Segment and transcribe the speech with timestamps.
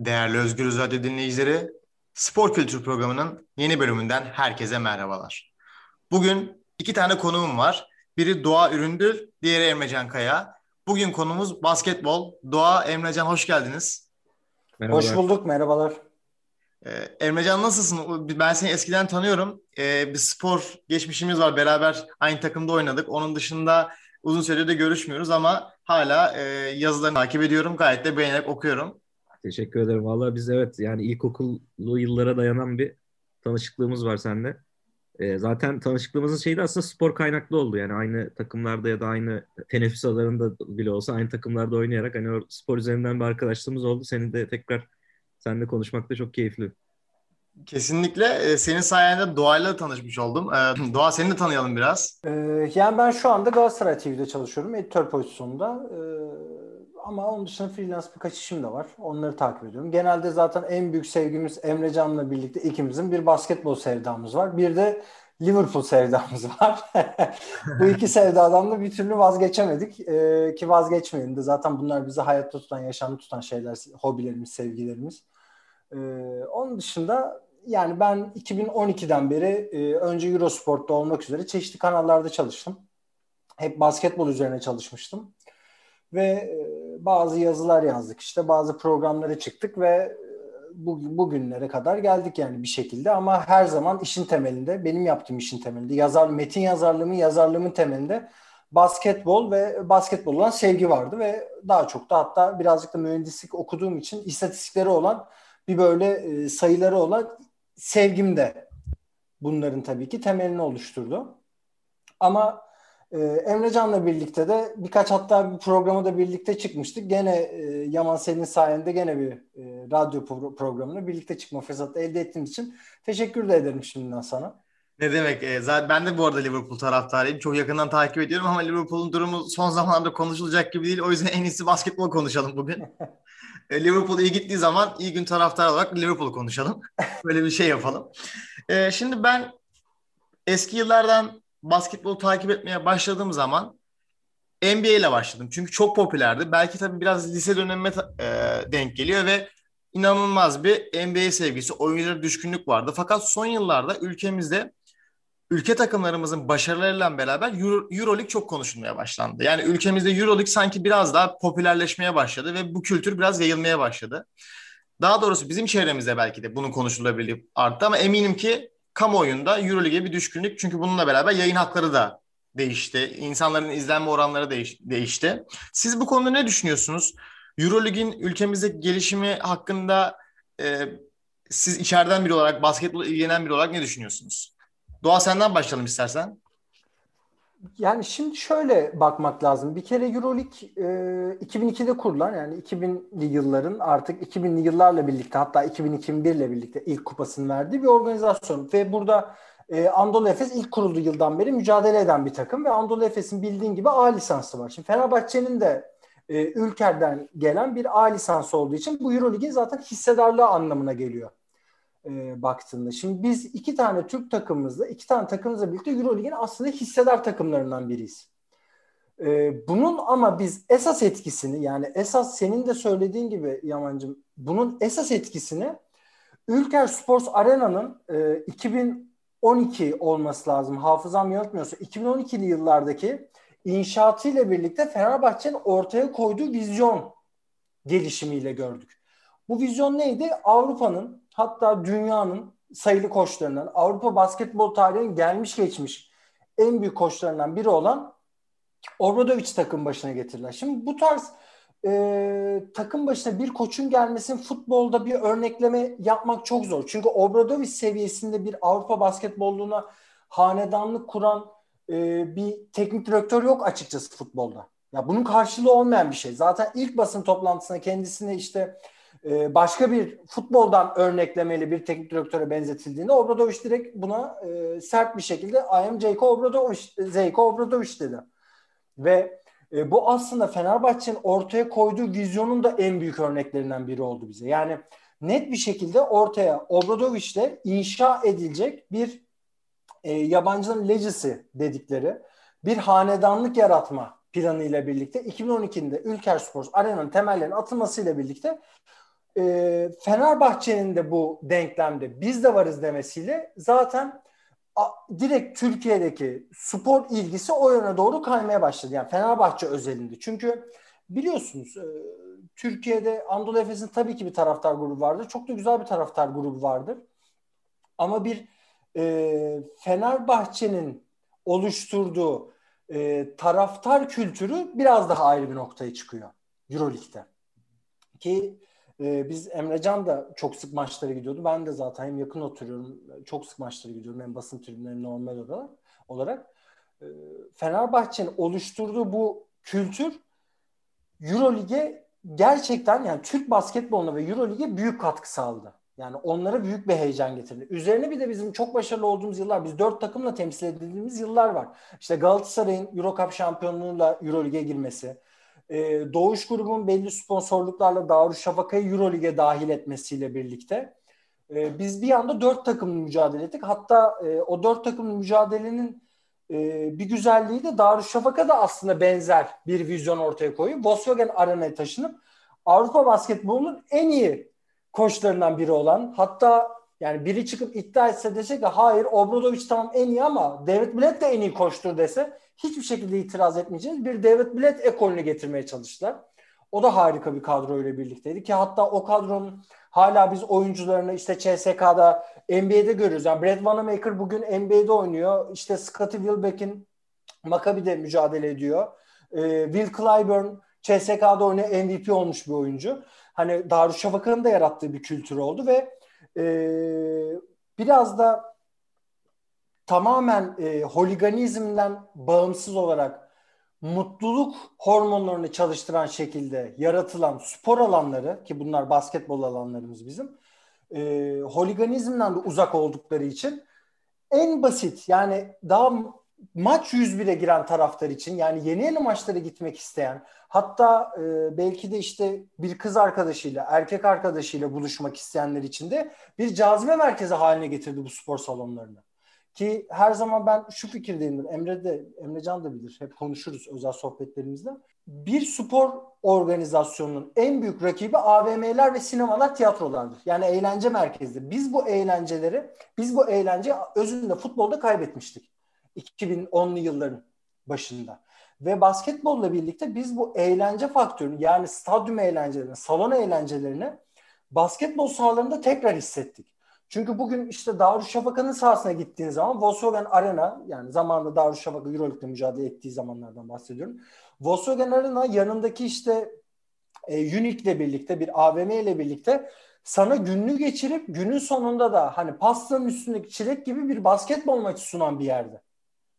[0.00, 1.70] Değerli Özgür Radyo dinleyicileri,
[2.14, 5.52] Spor Kültür Programı'nın yeni bölümünden herkese merhabalar.
[6.10, 7.86] Bugün iki tane konuğum var.
[8.16, 10.54] Biri Doğa Üründür, diğeri Emrecan Kaya.
[10.86, 12.32] Bugün konumuz basketbol.
[12.52, 14.10] Doğa, Emrecan hoş geldiniz.
[14.78, 15.04] Merhabalar.
[15.04, 15.92] Hoş bulduk, merhabalar.
[16.86, 16.90] Ee,
[17.20, 18.28] Emrecan nasılsın?
[18.38, 19.62] Ben seni eskiden tanıyorum.
[19.78, 21.56] Ee, bir spor geçmişimiz var.
[21.56, 23.08] Beraber aynı takımda oynadık.
[23.08, 23.90] Onun dışında
[24.22, 26.42] uzun süredir de görüşmüyoruz ama hala e,
[26.76, 27.76] yazılarını takip ediyorum.
[27.76, 28.99] Gayet de beğenerek okuyorum.
[29.42, 30.04] Teşekkür ederim.
[30.04, 32.94] Valla biz evet yani ilkokullu yıllara dayanan bir
[33.44, 34.56] tanışıklığımız var sende.
[35.18, 37.76] E, zaten tanışıklığımızın şeyi de aslında spor kaynaklı oldu.
[37.76, 42.40] Yani aynı takımlarda ya da aynı teneffüs alanında bile olsa aynı takımlarda oynayarak hani o
[42.48, 44.04] spor üzerinden bir arkadaşlığımız oldu.
[44.04, 44.88] Seni de tekrar
[45.38, 46.72] seninle konuşmak da çok keyifli.
[47.66, 48.24] Kesinlikle.
[48.24, 50.48] Ee, senin sayende Doğa'yla tanışmış oldum.
[50.54, 50.54] Ee,
[50.94, 52.20] Doğa seni de tanıyalım biraz.
[52.24, 52.30] Ee,
[52.74, 54.74] yani ben şu anda Galatasaray TV'de çalışıyorum.
[54.74, 55.90] Editör pozisyonunda.
[57.04, 58.86] Ama onun dışında freelance birkaç işim de var.
[58.98, 59.92] Onları takip ediyorum.
[59.92, 64.56] Genelde zaten en büyük sevgimiz Emre Can'la birlikte ikimizin bir basketbol sevdamız var.
[64.56, 65.02] Bir de
[65.42, 66.80] Liverpool sevdamız var.
[67.80, 70.00] Bu iki sevdadan da bir türlü vazgeçemedik.
[70.00, 75.24] Ee, ki vazgeçmeyelim de zaten bunlar bizi hayatta tutan, yaşamda tutan şeyler, hobilerimiz, sevgilerimiz.
[75.92, 75.96] Ee,
[76.52, 82.78] onun dışında yani ben 2012'den beri e, önce Eurosport'ta olmak üzere çeşitli kanallarda çalıştım.
[83.56, 85.34] Hep basketbol üzerine çalışmıştım.
[86.12, 88.20] Ve e, bazı yazılar yazdık.
[88.20, 90.16] İşte bazı programlara çıktık ve e,
[90.74, 93.10] bu, bugünlere kadar geldik yani bir şekilde.
[93.10, 98.28] Ama her zaman işin temelinde benim yaptığım işin temelinde yazar metin yazarlığımın yazarlığımın temelinde
[98.72, 101.18] basketbol ve basketbol olan sevgi vardı.
[101.18, 105.26] Ve daha çok da hatta birazcık da mühendislik okuduğum için istatistikleri olan
[105.68, 107.38] bir böyle e, sayıları olan
[107.76, 108.68] sevgim de
[109.40, 111.34] bunların tabii ki temelini oluşturdu.
[112.20, 112.62] Ama
[113.12, 117.10] ee, Emre Can'la birlikte de birkaç hatta bir programı da birlikte çıkmıştık.
[117.10, 122.20] Gene e, Yaman Selin sayende gene bir e, radyo pro- programına birlikte çıkma fırsatı elde
[122.20, 124.60] ettiğimiz için teşekkür de ederim şimdiden sana.
[124.98, 125.42] Ne demek?
[125.42, 127.38] E, zaten ben de bu arada Liverpool taraftarıyım.
[127.38, 131.00] Çok yakından takip ediyorum ama Liverpool'un durumu son zamanlarda konuşulacak gibi değil.
[131.00, 132.84] O yüzden en iyisi basketbol konuşalım bugün.
[133.70, 136.80] e, Liverpool iyi gittiği zaman iyi gün taraftar olarak Liverpool konuşalım.
[137.24, 138.08] Böyle bir şey yapalım.
[138.68, 139.52] E, şimdi ben
[140.46, 143.78] eski yıllardan basketbol takip etmeye başladığım zaman
[144.62, 145.48] NBA ile başladım.
[145.52, 146.52] Çünkü çok popülerdi.
[146.52, 148.24] Belki tabii biraz lise dönemime e,
[148.72, 149.48] denk geliyor ve
[149.92, 152.92] inanılmaz bir NBA sevgisi, oyunculara düşkünlük vardı.
[152.96, 154.72] Fakat son yıllarda ülkemizde
[155.50, 159.44] ülke takımlarımızın başarılarıyla beraber Euro, Euroleague çok konuşulmaya başlandı.
[159.44, 164.26] Yani ülkemizde Euroleague sanki biraz daha popülerleşmeye başladı ve bu kültür biraz yayılmaya başladı.
[165.00, 170.12] Daha doğrusu bizim çevremizde belki de bunun konuşulabilir arttı ama eminim ki kamuoyunda Euroleague'e bir
[170.12, 170.58] düşkünlük.
[170.58, 172.20] Çünkü bununla beraber yayın hakları da
[172.54, 173.14] değişti.
[173.16, 175.44] İnsanların izlenme oranları değiş, değişti.
[175.72, 177.14] Siz bu konuda ne düşünüyorsunuz?
[177.58, 180.16] Euroleague'in ülkemizde gelişimi hakkında
[180.60, 180.88] e,
[181.50, 184.54] siz içeriden biri olarak, basketbol ilgilenen biri olarak ne düşünüyorsunuz?
[185.02, 186.40] Doğa senden başlayalım istersen.
[187.78, 189.76] Yani şimdi şöyle bakmak lazım.
[189.76, 190.84] Bir kere Euroleague e,
[191.44, 197.54] 2002'de kurulan yani 2000'li yılların artık 2000'li yıllarla birlikte hatta 2001 ile birlikte ilk kupasını
[197.54, 198.68] verdiği bir organizasyon.
[198.72, 199.34] Ve burada
[199.68, 199.90] e,
[200.28, 204.04] Efes ilk kurulduğu yıldan beri mücadele eden bir takım ve Anadolu Efes'in bildiğin gibi A
[204.06, 204.68] lisansı var.
[204.68, 205.90] Şimdi Fenerbahçe'nin de
[206.28, 211.30] e, Ülker'den gelen bir A lisansı olduğu için bu Euroleague'in zaten hissedarlığı anlamına geliyor
[212.06, 212.90] e, baktığında.
[212.90, 218.30] Şimdi biz iki tane Türk takımımızla, iki tane takımımızla birlikte Euroleague'in aslında hissedar takımlarından biriyiz.
[219.20, 225.12] E, bunun ama biz esas etkisini yani esas senin de söylediğin gibi Yamancım bunun esas
[225.12, 225.74] etkisini
[226.48, 230.76] Ülker Sports Arena'nın e, 2012 olması lazım.
[230.76, 233.28] Hafızam yanıltmıyorsa 2012'li yıllardaki
[233.64, 237.14] inşaatıyla birlikte Fenerbahçe'nin ortaya koyduğu vizyon
[237.86, 238.99] gelişimiyle gördük.
[239.50, 240.30] Bu vizyon neydi?
[240.44, 246.10] Avrupa'nın hatta dünyanın sayılı koçlarından Avrupa basketbol tarihinin gelmiş geçmiş
[246.58, 248.14] en büyük koçlarından biri olan
[248.98, 250.52] Obradoviç takım başına getirdiler.
[250.52, 251.32] Şimdi bu tarz
[251.86, 256.84] e, takım başına bir koçun gelmesinin futbolda bir örnekleme yapmak çok zor.
[256.86, 259.86] Çünkü Obradoviç seviyesinde bir Avrupa basketbolluğuna
[260.28, 261.46] hanedanlık kuran
[261.88, 261.96] e,
[262.36, 264.66] bir teknik direktör yok açıkçası futbolda.
[264.92, 266.32] Ya bunun karşılığı olmayan bir şey.
[266.32, 268.80] Zaten ilk basın toplantısında kendisine işte
[269.24, 275.22] e, başka bir futboldan örneklemeli bir teknik direktöre benzetildiğinde Obradoviç direkt buna e, sert bir
[275.22, 278.16] şekilde I am Zeyko Obradoviç, Zeyko Obradoviç dedi.
[278.98, 279.40] Ve
[279.72, 284.48] e, bu aslında Fenerbahçe'nin ortaya koyduğu vizyonun da en büyük örneklerinden biri oldu bize.
[284.48, 284.78] Yani
[285.20, 289.24] net bir şekilde ortaya Obradoviç'le inşa edilecek bir
[290.04, 292.18] e, yabancının legacy dedikleri
[292.64, 298.60] bir hanedanlık yaratma planı ile birlikte 2012'de Ülker Sports Arena'nın temellerinin atılmasıyla birlikte
[299.38, 304.22] e, Fenerbahçe'nin de bu denklemde biz de varız demesiyle zaten
[304.76, 304.88] a,
[305.18, 308.94] direkt Türkiye'deki spor ilgisi o yöne doğru kaymaya başladı.
[308.94, 310.18] Yani Fenerbahçe özelinde.
[310.20, 310.70] Çünkü
[311.10, 311.84] biliyorsunuz e,
[312.56, 315.28] Türkiye'de Anadolu Efes'in tabii ki bir taraftar grubu vardır.
[315.28, 316.98] Çok da güzel bir taraftar grubu vardır.
[317.98, 318.48] Ama bir
[318.96, 321.04] e, Fenerbahçe'nin
[321.44, 322.52] oluşturduğu
[322.92, 326.30] e, taraftar kültürü biraz daha ayrı bir noktaya çıkıyor
[326.70, 327.24] Euroleague'de.
[328.20, 328.60] Ki
[329.00, 331.44] e, biz Emrecan da çok sık maçlara gidiyordu.
[331.44, 335.70] Ben de zaten hem yakın oturuyorum, çok sık maçlara gidiyorum hem basın tribünlerine normal olarak.
[336.08, 336.46] olarak.
[337.02, 337.06] E,
[337.54, 340.20] Fenerbahçe'nin oluşturduğu bu kültür
[341.22, 345.74] Euroleague'e gerçekten yani Türk basketboluna ve Euroleague'e büyük katkı sağladı.
[345.98, 347.66] Yani onlara büyük bir heyecan getirdi.
[347.70, 351.68] Üzerine bir de bizim çok başarılı olduğumuz yıllar, biz dört takımla temsil edildiğimiz yıllar var.
[352.00, 355.16] İşte Galatasaray'ın Eurocup şampiyonluğuyla Euroleague'e girmesi,
[355.70, 360.94] e, Doğuş grubun belli sponsorluklarla Darüşşafaka'yı Euroleague'e dahil etmesiyle birlikte
[361.54, 363.62] e, biz bir anda dört takımla mücadele ettik.
[363.62, 366.10] Hatta e, o dört takımın mücadelenin
[366.98, 370.80] bir güzelliği de Darüşşafaka da aslında benzer bir vizyon ortaya koyuyor.
[370.84, 372.20] Volkswagen Arena'ya taşınıp
[372.66, 374.52] Avrupa basketbolunun en iyi
[374.92, 376.68] koçlarından biri olan hatta
[377.00, 381.20] yani biri çıkıp iddia etse dese ki hayır Obradoviç tamam en iyi ama David Blatt
[381.20, 384.04] de en iyi koçtur dese hiçbir şekilde itiraz etmeyeceğiz.
[384.04, 386.16] Bir David Blatt ekolünü getirmeye çalıştılar.
[386.72, 392.26] O da harika bir kadroyla birlikteydi ki hatta o kadronun hala biz oyuncularını işte CSK'da
[392.48, 393.24] NBA'de görüyoruz.
[393.24, 395.50] Yani Brad Wanamaker bugün NBA'de oynuyor.
[395.52, 396.88] İşte Scottie Wilbeck'in
[397.44, 398.86] Maccabi'de mücadele ediyor.
[399.32, 400.46] Ee, Will Clyburn
[400.82, 403.02] CSK'da oynuyor MVP olmuş bir oyuncu
[403.34, 405.98] hani Darüşşafaka'nın da yarattığı bir kültür oldu ve
[406.36, 406.44] e,
[407.78, 408.49] biraz da
[409.90, 413.28] tamamen e, holiganizmden bağımsız olarak
[413.80, 420.38] mutluluk hormonlarını çalıştıran şekilde yaratılan spor alanları ki bunlar basketbol alanlarımız bizim
[420.94, 421.00] e,
[421.40, 423.64] holiganizmden de uzak oldukları için
[424.30, 425.92] en basit yani daha
[426.54, 431.98] maç 101'e giren taraftar için yani yeni yeni maçlara gitmek isteyen hatta e, belki de
[431.98, 438.04] işte bir kız arkadaşıyla erkek arkadaşıyla buluşmak isteyenler için de bir cazibe merkezi haline getirdi
[438.04, 439.09] bu spor salonlarını.
[439.54, 441.52] Ki her zaman ben şu fikirdeyimdir.
[441.52, 442.96] Emre de Emrecan da bilir.
[442.98, 444.70] Hep konuşuruz özel sohbetlerimizde.
[445.06, 445.90] Bir spor
[446.22, 450.18] organizasyonunun en büyük rakibi AVM'ler ve sinemalar, tiyatrolardır.
[450.24, 451.50] Yani eğlence merkezidir.
[451.50, 455.50] Biz bu eğlenceleri, biz bu eğlence özünde futbolda kaybetmiştik.
[455.96, 457.24] 2010'lu yılların
[457.66, 458.20] başında.
[458.60, 463.92] Ve basketbolla birlikte biz bu eğlence faktörünü yani stadyum eğlencelerini, salon eğlencelerini
[464.50, 466.49] basketbol sahalarında tekrar hissettik.
[466.90, 472.90] Çünkü bugün işte Darüşşafaka'nın sahasına gittiğin zaman Volkswagen Arena yani zamanında Darüşşafaka Euroleague'de mücadele ettiği
[472.90, 473.96] zamanlardan bahsediyorum.
[474.40, 476.32] Volkswagen Arena yanındaki işte
[477.08, 479.50] e, Unique ile birlikte bir AVM ile birlikte
[479.84, 485.18] sana gününü geçirip günün sonunda da hani pastanın üstündeki çilek gibi bir basketbol maçı sunan
[485.18, 485.60] bir yerde.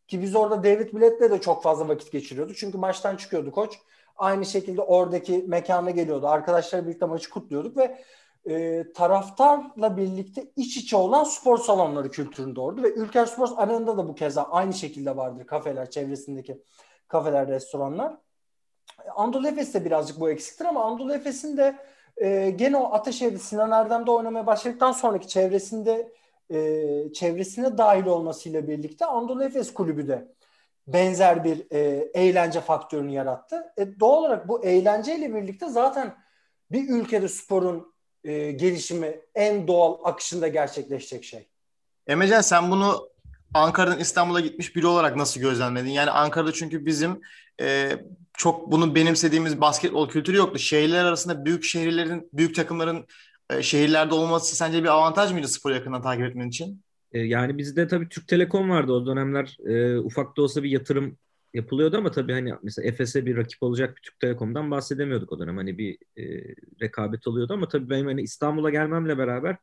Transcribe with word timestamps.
Ki 0.08 0.22
biz 0.22 0.36
orada 0.36 0.64
David 0.64 0.94
Blatt'le 0.94 1.32
de 1.32 1.42
çok 1.42 1.64
fazla 1.64 1.88
vakit 1.88 2.12
geçiriyorduk. 2.12 2.58
Çünkü 2.58 2.78
maçtan 2.78 3.16
çıkıyordu 3.16 3.52
koç. 3.52 3.80
Aynı 4.18 4.46
şekilde 4.46 4.82
oradaki 4.82 5.46
mekana 5.48 5.92
geliyordu. 5.92 6.28
Arkadaşlarla 6.28 6.88
birlikte 6.88 7.06
maçı 7.06 7.30
kutluyorduk 7.30 7.78
ve 7.78 7.98
e, 8.50 8.86
taraftarla 8.94 9.98
birlikte 9.98 10.52
iç 10.56 10.78
içe 10.78 10.98
olan 10.98 11.24
spor 11.24 11.58
salonları 11.58 12.12
kültüründe 12.12 12.62
ordu 12.62 12.84
ve 12.84 12.94
Ülker 12.94 13.26
Spor 13.26 13.50
Arena'da 13.58 13.98
da 13.98 14.08
bu 14.08 14.16
keza 14.16 14.44
aynı 14.44 14.74
şekilde 14.74 15.18
vardır 15.18 15.48
kafeler, 15.48 15.90
çevresindeki 15.90 16.64
kafeler, 17.08 17.48
restoranlar. 17.48 18.18
Anadolu 19.16 19.48
Efes 19.48 19.74
de 19.74 19.86
birazcık 19.86 20.20
bu 20.20 20.30
eksiktir 20.30 20.66
ama 20.66 20.84
Anadolu 20.84 21.14
Efes'in 21.14 21.58
de 21.58 21.80
e, 22.18 22.50
gene 22.50 22.78
o 22.78 22.94
Ateşehir'de 22.94 23.38
Sinan 23.38 23.72
Erdem'de 23.72 24.12
oynamaya 24.12 24.48
başladıktan 24.48 24.92
sonraki 24.92 25.28
çevresinde 25.28 26.12
e, 26.50 27.14
çevresine 27.14 27.78
dahil 27.78 28.06
olmasıyla 28.06 28.68
birlikte 28.68 29.06
Anadolu 29.06 29.44
Efes 29.44 29.74
Kulübü 29.74 30.08
de 30.08 30.28
benzer 30.88 31.44
bir 31.44 31.72
e, 31.72 31.80
eğlence 32.14 32.62
faktörünü 32.62 33.12
yarattı. 33.12 33.74
E, 33.78 34.00
doğal 34.00 34.18
olarak 34.18 34.48
bu 34.48 34.64
eğlenceyle 34.64 35.36
birlikte 35.36 35.70
zaten 35.70 36.16
bir 36.72 36.90
ülkede 36.90 37.28
sporun 37.28 37.91
e, 38.24 38.52
gelişimi 38.52 39.20
en 39.36 39.68
doğal 39.68 39.98
akışında 40.04 40.48
gerçekleşecek 40.48 41.24
şey. 41.24 41.48
Emrecan 42.08 42.42
sen 42.42 42.72
bunu 42.72 43.10
Ankara'dan 43.54 44.00
İstanbul'a 44.00 44.40
gitmiş 44.40 44.76
biri 44.76 44.88
olarak 44.88 45.16
nasıl 45.16 45.42
gözlemledin? 45.42 45.90
Yani 45.90 46.12
Ankara'da 46.12 46.52
çünkü 46.54 46.86
bizim 46.86 47.22
e, 47.62 47.92
çok 48.34 48.72
bunu 48.72 48.96
benimsediğimiz 48.96 49.62
basketbol 49.62 50.10
kültürü 50.10 50.38
yoktu. 50.38 50.60
Şehirler 50.60 51.06
arasında 51.06 51.46
büyük 51.46 51.64
şehirlerin, 51.64 52.30
büyük 52.34 52.56
takımların 52.56 53.06
e, 53.50 53.64
şehirlerde 53.64 54.16
olması 54.16 54.56
sence 54.56 54.84
bir 54.84 54.88
avantaj 54.88 55.32
mıydı 55.32 55.48
spor 55.48 55.72
yakından 55.72 56.02
takip 56.02 56.26
etmen 56.26 56.48
için? 56.48 56.82
E, 57.12 57.20
yani 57.20 57.58
bizde 57.58 57.88
tabii 57.88 58.10
Türk 58.10 58.28
Telekom 58.28 58.70
vardı 58.70 58.92
o 58.92 59.06
dönemler 59.06 59.58
e, 59.66 60.00
ufak 60.00 60.38
da 60.38 60.42
olsa 60.42 60.64
bir 60.64 60.70
yatırım 60.70 61.18
yapılıyordu 61.54 61.98
ama 61.98 62.12
tabii 62.12 62.34
hani 62.34 62.54
mesela 62.64 62.88
Efes'e 62.88 63.26
bir 63.26 63.38
rakip 63.38 63.64
olacak 63.64 63.98
bir 63.98 64.02
Türk 64.02 64.20
Telekom'dan 64.20 64.72
bahsedemiyorduk 64.72 65.32
o 65.32 65.40
dönem. 65.40 65.58
Hani 65.58 65.78
bir 65.78 65.98
e, 66.18 66.56
rekabet 66.82 67.28
oluyordu 67.28 67.54
ama 67.54 67.68
tabii 67.68 67.90
benim 67.90 68.06
hani 68.06 68.22
İstanbul'a 68.22 68.70
gelmemle 68.70 69.18
beraber 69.18 69.58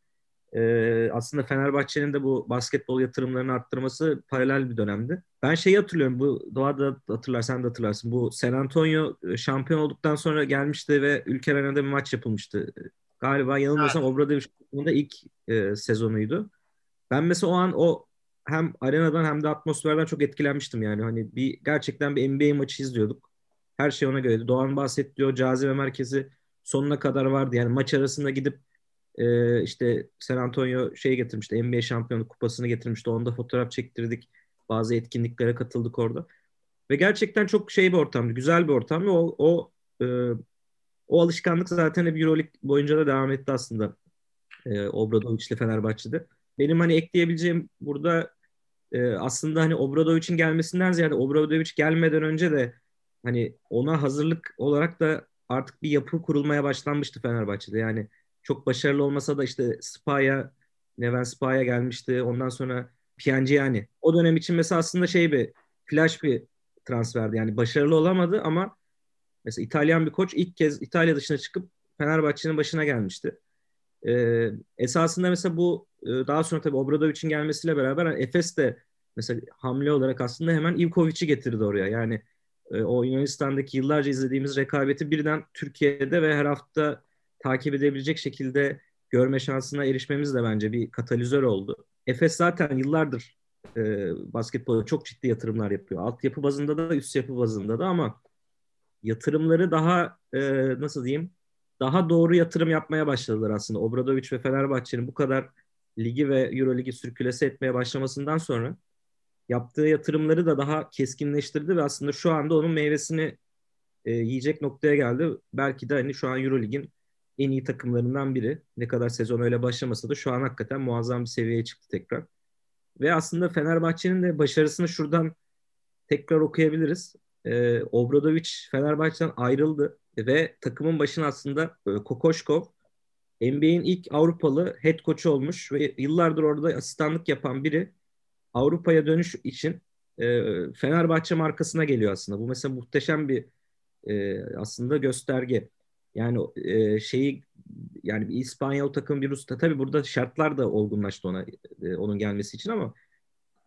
e, 0.52 1.10
aslında 1.12 1.42
Fenerbahçe'nin 1.42 2.12
de 2.12 2.22
bu 2.22 2.46
basketbol 2.48 3.00
yatırımlarını 3.00 3.52
arttırması 3.52 4.22
paralel 4.28 4.70
bir 4.70 4.76
dönemdi. 4.76 5.22
Ben 5.42 5.54
şeyi 5.54 5.76
hatırlıyorum 5.76 6.20
bu 6.20 6.50
Doğa'da 6.54 6.96
hatırlar 7.08 7.42
sen 7.42 7.62
de 7.62 7.66
hatırlarsın. 7.66 8.12
Bu 8.12 8.30
San 8.32 8.52
Antonio 8.52 9.16
şampiyon 9.36 9.80
olduktan 9.80 10.14
sonra 10.14 10.44
gelmişti 10.44 11.02
ve 11.02 11.22
Ülker 11.26 11.56
Arena'da 11.56 11.84
bir 11.84 11.88
maç 11.88 12.12
yapılmıştı. 12.12 12.72
Galiba 13.20 13.58
yanılmıyorsam 13.58 14.02
evet. 14.02 14.12
Obradovic'in 14.12 14.86
ilk 14.86 15.14
e, 15.48 15.76
sezonuydu. 15.76 16.50
Ben 17.10 17.24
mesela 17.24 17.52
o 17.52 17.54
an 17.54 17.72
o 17.76 18.07
hem 18.48 18.74
arenadan 18.80 19.24
hem 19.24 19.42
de 19.42 19.48
atmosferden 19.48 20.04
çok 20.04 20.22
etkilenmiştim 20.22 20.82
yani. 20.82 21.02
Hani 21.02 21.36
bir 21.36 21.60
gerçekten 21.64 22.16
bir 22.16 22.28
NBA 22.28 22.54
maçı 22.54 22.82
izliyorduk. 22.82 23.30
Her 23.76 23.90
şey 23.90 24.08
ona 24.08 24.20
göreydi. 24.20 24.48
Doğan 24.48 24.76
bahsediyor. 24.76 25.34
Cazibe 25.34 25.72
merkezi 25.72 26.28
sonuna 26.64 26.98
kadar 26.98 27.24
vardı. 27.24 27.56
Yani 27.56 27.68
maç 27.68 27.94
arasında 27.94 28.30
gidip 28.30 28.58
e, 29.18 29.62
işte 29.62 30.08
San 30.18 30.36
Antonio 30.36 30.96
şey 30.96 31.16
getirmişti. 31.16 31.62
NBA 31.62 31.82
şampiyonu 31.82 32.28
kupasını 32.28 32.68
getirmişti. 32.68 33.10
Onda 33.10 33.32
fotoğraf 33.32 33.70
çektirdik. 33.70 34.30
Bazı 34.68 34.94
etkinliklere 34.94 35.54
katıldık 35.54 35.98
orada. 35.98 36.26
Ve 36.90 36.96
gerçekten 36.96 37.46
çok 37.46 37.70
şey 37.70 37.92
bir 37.92 37.98
ortamdı. 37.98 38.32
Güzel 38.32 38.68
bir 38.68 38.72
ortam. 38.72 39.04
Ve 39.06 39.10
o, 39.10 39.34
o 39.38 39.72
e, 40.02 40.06
o 41.08 41.22
alışkanlık 41.22 41.68
zaten 41.68 42.06
hep 42.06 42.18
Euroleague 42.20 42.52
boyunca 42.62 42.96
da 42.98 43.06
devam 43.06 43.32
etti 43.32 43.52
aslında. 43.52 43.96
E, 44.66 44.88
Obradoviç'le 44.88 45.56
Fenerbahçe'de. 45.58 46.26
Benim 46.58 46.80
hani 46.80 46.94
ekleyebileceğim 46.94 47.68
burada 47.80 48.37
e, 48.92 49.12
aslında 49.12 49.60
hani 49.60 49.74
Obradovic'in 49.74 50.36
gelmesinden 50.36 50.92
ziyade 50.92 51.14
Obradovic 51.14 51.70
gelmeden 51.76 52.22
önce 52.22 52.52
de 52.52 52.74
hani 53.24 53.56
ona 53.70 54.02
hazırlık 54.02 54.54
olarak 54.58 55.00
da 55.00 55.26
artık 55.48 55.82
bir 55.82 55.90
yapı 55.90 56.22
kurulmaya 56.22 56.64
başlanmıştı 56.64 57.20
Fenerbahçe'de. 57.22 57.78
Yani 57.78 58.08
çok 58.42 58.66
başarılı 58.66 59.02
olmasa 59.04 59.38
da 59.38 59.44
işte 59.44 59.78
Spa'ya, 59.80 60.52
Neven 60.98 61.22
Spa'ya 61.22 61.62
gelmişti. 61.62 62.22
Ondan 62.22 62.48
sonra 62.48 62.90
yani 63.26 63.88
O 64.00 64.18
dönem 64.18 64.36
için 64.36 64.56
mesela 64.56 64.78
aslında 64.78 65.06
şey 65.06 65.32
bir 65.32 65.52
flash 65.84 66.22
bir 66.22 66.42
transferdi. 66.84 67.36
Yani 67.36 67.56
başarılı 67.56 67.96
olamadı 67.96 68.40
ama 68.44 68.76
mesela 69.44 69.64
İtalyan 69.64 70.06
bir 70.06 70.12
koç 70.12 70.34
ilk 70.34 70.56
kez 70.56 70.82
İtalya 70.82 71.16
dışına 71.16 71.38
çıkıp 71.38 71.70
Fenerbahçe'nin 71.98 72.56
başına 72.56 72.84
gelmişti. 72.84 73.38
Ee, 74.06 74.50
esasında 74.78 75.30
mesela 75.30 75.56
bu 75.56 75.87
daha 76.06 76.44
sonra 76.44 76.60
tabii 76.60 76.76
Obradovic'in 76.76 77.28
gelmesiyle 77.28 77.76
beraber 77.76 78.06
yani 78.06 78.22
Efes 78.22 78.56
de 78.56 78.78
mesela 79.16 79.40
hamle 79.50 79.92
olarak 79.92 80.20
aslında 80.20 80.52
hemen 80.52 80.76
Ivkovic'i 80.76 81.26
getirdi 81.26 81.64
oraya. 81.64 81.86
Yani 81.86 82.22
e, 82.70 82.82
o 82.82 83.02
Yunanistan'daki 83.04 83.76
yıllarca 83.76 84.10
izlediğimiz 84.10 84.56
rekabeti 84.56 85.10
birden 85.10 85.44
Türkiye'de 85.54 86.22
ve 86.22 86.36
her 86.36 86.44
hafta 86.44 87.02
takip 87.38 87.74
edebilecek 87.74 88.18
şekilde 88.18 88.80
görme 89.10 89.38
şansına 89.38 89.84
erişmemiz 89.84 90.34
de 90.34 90.42
bence 90.42 90.72
bir 90.72 90.90
katalizör 90.90 91.42
oldu. 91.42 91.86
Efes 92.06 92.36
zaten 92.36 92.76
yıllardır 92.76 93.38
e, 93.76 94.10
basketbola 94.32 94.84
çok 94.84 95.06
ciddi 95.06 95.28
yatırımlar 95.28 95.70
yapıyor. 95.70 96.02
Altyapı 96.02 96.42
bazında 96.42 96.78
da 96.78 96.96
üst 96.96 97.16
yapı 97.16 97.36
bazında 97.36 97.78
da 97.78 97.86
ama 97.86 98.20
yatırımları 99.02 99.70
daha 99.70 100.18
e, 100.32 100.40
nasıl 100.80 101.04
diyeyim 101.04 101.30
daha 101.80 102.08
doğru 102.08 102.34
yatırım 102.34 102.70
yapmaya 102.70 103.06
başladılar 103.06 103.50
aslında. 103.50 103.80
Obradoviç 103.80 104.32
ve 104.32 104.38
Fenerbahçe'nin 104.38 105.06
bu 105.06 105.14
kadar 105.14 105.48
ligi 105.98 106.28
ve 106.28 106.40
Euroligi 106.40 106.92
sürkülese 106.92 107.46
etmeye 107.46 107.74
başlamasından 107.74 108.38
sonra 108.38 108.76
yaptığı 109.48 109.86
yatırımları 109.86 110.46
da 110.46 110.58
daha 110.58 110.90
keskinleştirdi 110.90 111.76
ve 111.76 111.82
aslında 111.82 112.12
şu 112.12 112.32
anda 112.32 112.54
onun 112.54 112.70
meyvesini 112.70 113.38
e, 114.04 114.12
yiyecek 114.12 114.62
noktaya 114.62 114.94
geldi. 114.96 115.28
Belki 115.54 115.88
de 115.88 115.94
hani 115.94 116.14
şu 116.14 116.28
an 116.28 116.44
Eurolig'in 116.44 116.90
en 117.38 117.50
iyi 117.50 117.64
takımlarından 117.64 118.34
biri. 118.34 118.62
Ne 118.76 118.88
kadar 118.88 119.08
sezon 119.08 119.40
öyle 119.40 119.62
başlamasa 119.62 120.08
da 120.08 120.14
şu 120.14 120.32
an 120.32 120.42
hakikaten 120.42 120.80
muazzam 120.80 121.20
bir 121.20 121.26
seviyeye 121.26 121.64
çıktı 121.64 121.88
tekrar. 121.88 122.24
Ve 123.00 123.14
aslında 123.14 123.48
Fenerbahçe'nin 123.48 124.22
de 124.22 124.38
başarısını 124.38 124.88
şuradan 124.88 125.34
tekrar 126.08 126.40
okuyabiliriz. 126.40 127.16
Ee, 127.44 127.82
Obradovic 127.82 128.50
Fenerbahçe'den 128.70 129.32
ayrıldı 129.36 129.98
ve 130.18 130.56
takımın 130.60 130.98
başına 130.98 131.26
aslında 131.26 131.76
e, 131.86 131.94
Kokoşkov 131.94 132.62
NBA'in 133.40 133.82
ilk 133.82 134.06
Avrupalı 134.10 134.76
head 134.80 134.98
coach'u 134.98 135.30
olmuş 135.30 135.72
ve 135.72 135.94
yıllardır 135.98 136.42
orada 136.42 136.68
asistanlık 136.68 137.28
yapan 137.28 137.64
biri 137.64 137.92
Avrupa'ya 138.54 139.06
dönüş 139.06 139.34
için 139.44 139.80
e, 140.18 140.42
Fenerbahçe 140.72 141.34
markasına 141.34 141.84
geliyor 141.84 142.12
aslında. 142.12 142.38
Bu 142.38 142.48
mesela 142.48 142.74
muhteşem 142.74 143.28
bir 143.28 143.44
e, 144.06 144.44
aslında 144.56 144.96
gösterge. 144.96 145.68
Yani 146.14 146.38
e, 146.56 147.00
şeyi 147.00 147.42
yani 148.02 148.28
bir 148.28 148.34
İspanyol 148.34 148.92
takım 148.92 149.22
bir 149.22 149.30
Rus'ta 149.30 149.58
tabii 149.58 149.78
burada 149.78 150.02
şartlar 150.04 150.58
da 150.58 150.70
olgunlaştı 150.70 151.28
ona 151.28 151.46
e, 151.82 151.96
onun 151.96 152.18
gelmesi 152.18 152.56
için 152.56 152.70
ama 152.70 152.94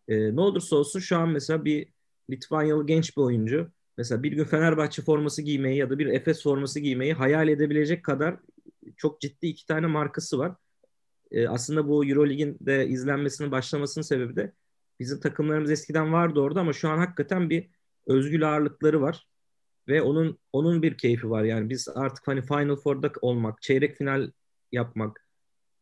e, 0.08 0.36
ne 0.36 0.42
olursa 0.42 0.76
olsun 0.76 1.00
şu 1.00 1.18
an 1.18 1.30
mesela 1.30 1.66
bir 1.66 1.88
Litvanyalı 2.30 2.86
genç 2.86 3.18
bir 3.18 3.22
oyuncu 3.22 3.72
mesela 3.98 4.24
bir 4.24 4.32
gün 4.32 4.44
Fenerbahçe 4.44 5.02
forması 5.02 5.42
giymeyi 5.42 5.78
ya 5.78 5.90
da 5.90 6.00
bir 6.00 6.06
Efes 6.06 6.44
forması 6.44 6.80
giymeyi 6.80 7.14
hayal 7.14 7.48
edebilecek 7.48 8.06
kadar 8.06 8.38
çok 8.98 9.22
ciddi 9.22 9.48
iki 9.48 9.66
tane 9.66 9.88
markası 9.88 10.40
var. 10.40 10.56
E, 11.32 11.48
aslında 11.48 11.88
bu 11.88 12.06
Eurolig'in 12.06 12.58
de 12.62 12.88
izlenmesinin 12.88 13.52
başlamasının 13.52 14.04
sebebi 14.04 14.36
de 14.36 14.54
bizim 15.00 15.20
takımlarımız 15.20 15.72
eskiden 15.72 16.14
vardı 16.14 16.40
orada 16.40 16.60
ama 16.60 16.74
şu 16.74 16.90
an 16.90 16.98
hakikaten 16.98 17.50
bir 17.50 17.70
özgül 18.08 18.50
ağırlıkları 18.50 19.02
var 19.02 19.28
ve 19.88 20.02
onun 20.02 20.40
onun 20.54 20.82
bir 20.82 20.98
keyfi 20.98 21.30
var. 21.30 21.44
Yani 21.44 21.70
biz 21.70 21.88
artık 21.96 22.28
hani 22.28 22.42
Final 22.42 22.76
Four'da 22.76 23.12
olmak, 23.22 23.62
çeyrek 23.62 23.98
final 23.98 24.32
yapmak 24.72 25.26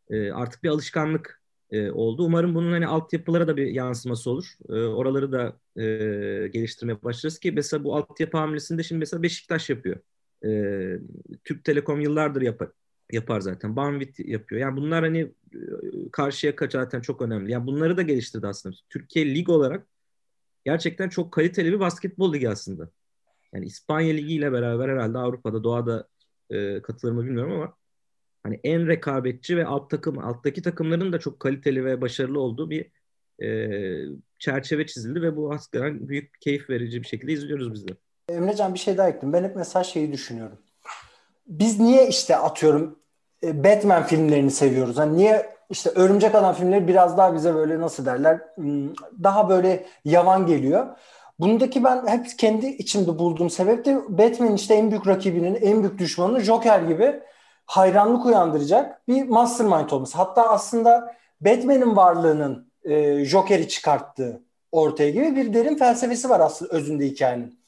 e, 0.10 0.32
artık 0.32 0.64
bir 0.64 0.70
alışkanlık 0.70 1.42
e, 1.72 1.92
oldu. 1.92 2.24
Umarım 2.24 2.56
bunun 2.56 2.72
hani 2.72 2.88
altyapılara 2.88 3.48
da 3.48 3.58
bir 3.58 3.68
yansıması 3.68 4.32
olur. 4.32 4.58
E, 4.70 4.74
oraları 4.74 5.32
da 5.32 5.60
e, 5.82 5.84
geliştirmeye 6.48 7.04
başlarız 7.04 7.40
ki 7.40 7.52
mesela 7.52 7.84
bu 7.84 7.96
altyapı 7.96 8.38
hamlesinde 8.38 8.84
şimdi 8.84 9.00
mesela 9.00 9.24
Beşiktaş 9.24 9.70
yapıyor. 9.70 10.00
E, 10.46 10.50
Türk 11.44 11.64
Telekom 11.64 12.02
yıllardır 12.02 12.42
yapar 12.42 12.70
yapar 13.12 13.42
zaten. 13.42 13.76
Banvit 13.76 14.20
yapıyor. 14.20 14.62
Yani 14.62 14.78
bunlar 14.78 15.04
hani 15.04 15.20
e, 15.54 15.60
karşıya 16.12 16.56
kaç 16.56 16.72
zaten 16.72 17.02
çok 17.02 17.22
önemli. 17.22 17.52
Yani 17.52 17.68
bunları 17.68 17.98
da 17.98 18.02
geliştirdi 18.02 18.48
aslında. 18.48 18.76
Türkiye 18.90 19.36
lig 19.36 19.50
olarak 19.50 19.88
gerçekten 20.66 21.10
çok 21.10 21.32
kaliteli 21.32 21.72
bir 21.72 21.80
basketbol 21.80 22.34
ligi 22.34 22.50
aslında. 22.50 22.90
Yani 23.54 23.66
İspanya 23.66 24.14
Ligi 24.14 24.34
ile 24.34 24.52
beraber 24.52 24.90
herhalde 24.90 25.18
Avrupa'da 25.18 25.64
doğada 25.64 26.08
e, 26.50 26.82
katılır 26.82 27.12
mı 27.12 27.26
bilmiyorum 27.26 27.52
ama 27.54 27.74
hani 28.44 28.60
en 28.64 28.88
rekabetçi 28.88 29.58
ve 29.58 29.66
alt 29.66 29.90
takım 29.90 30.20
alttaki 30.20 30.62
takımların 30.62 31.14
da 31.14 31.20
çok 31.20 31.40
kaliteli 31.40 31.86
ve 31.86 32.02
başarılı 32.02 32.40
olduğu 32.40 32.70
bir 32.70 32.92
e, 33.44 33.70
çerçeve 34.40 34.86
çizildi 34.86 35.22
ve 35.22 35.36
bu 35.36 35.54
aslında 35.54 36.10
büyük 36.10 36.42
keyif 36.42 36.70
verici 36.70 37.02
bir 37.02 37.08
şekilde 37.08 37.34
izliyoruz 37.34 37.74
biz 37.74 37.88
de. 37.88 37.94
Emrecan 38.30 38.74
bir 38.74 38.80
şey 38.80 38.98
daha 38.98 39.10
ekledim. 39.10 39.34
Ben 39.34 39.44
hep 39.44 39.56
mesela 39.56 39.84
şeyi 39.84 40.14
düşünüyorum. 40.14 40.58
Biz 41.50 41.80
niye 41.80 42.08
işte 42.08 42.38
atıyorum 42.38 43.00
e, 43.44 43.64
Batman 43.64 44.04
filmlerini 44.04 44.52
seviyoruz? 44.52 44.98
Hani 44.98 45.18
niye 45.18 45.50
işte 45.70 45.90
Örümcek 45.90 46.36
Adam 46.36 46.56
filmleri 46.56 46.88
biraz 46.88 47.18
daha 47.18 47.34
bize 47.34 47.56
böyle 47.56 47.80
nasıl 47.80 48.06
derler 48.06 48.40
hmm, 48.56 48.90
daha 49.24 49.50
böyle 49.50 49.86
yavan 50.06 50.46
geliyor. 50.46 50.88
Bundaki 51.40 51.84
ben 51.84 52.08
hep 52.08 52.38
kendi 52.38 52.68
içimde 52.68 53.20
bulduğum 53.20 53.50
sebep 53.50 53.86
de 53.86 53.98
Batman'in 54.10 54.56
işte 54.56 54.74
en 54.74 54.92
büyük 54.92 55.08
rakibinin, 55.08 55.56
en 55.56 55.84
büyük 55.84 55.98
düşmanı 56.00 56.40
Joker 56.40 56.82
gibi 56.82 57.20
hayranlık 57.66 58.26
uyandıracak 58.26 59.08
bir 59.08 59.30
mastermind 59.30 59.90
olması. 59.90 60.18
Hatta 60.18 60.50
aslında 60.50 61.16
Batman'in 61.42 61.96
varlığının 61.96 62.72
e, 62.84 63.26
Joker'i 63.26 63.68
çıkarttığı 63.68 64.42
ortaya 64.72 65.10
gibi 65.10 65.36
bir 65.36 65.54
derin 65.54 65.78
felsefesi 65.78 66.30
var 66.30 66.40
aslında 66.40 66.72
özünde 66.72 67.06
hikayenin. 67.06 67.60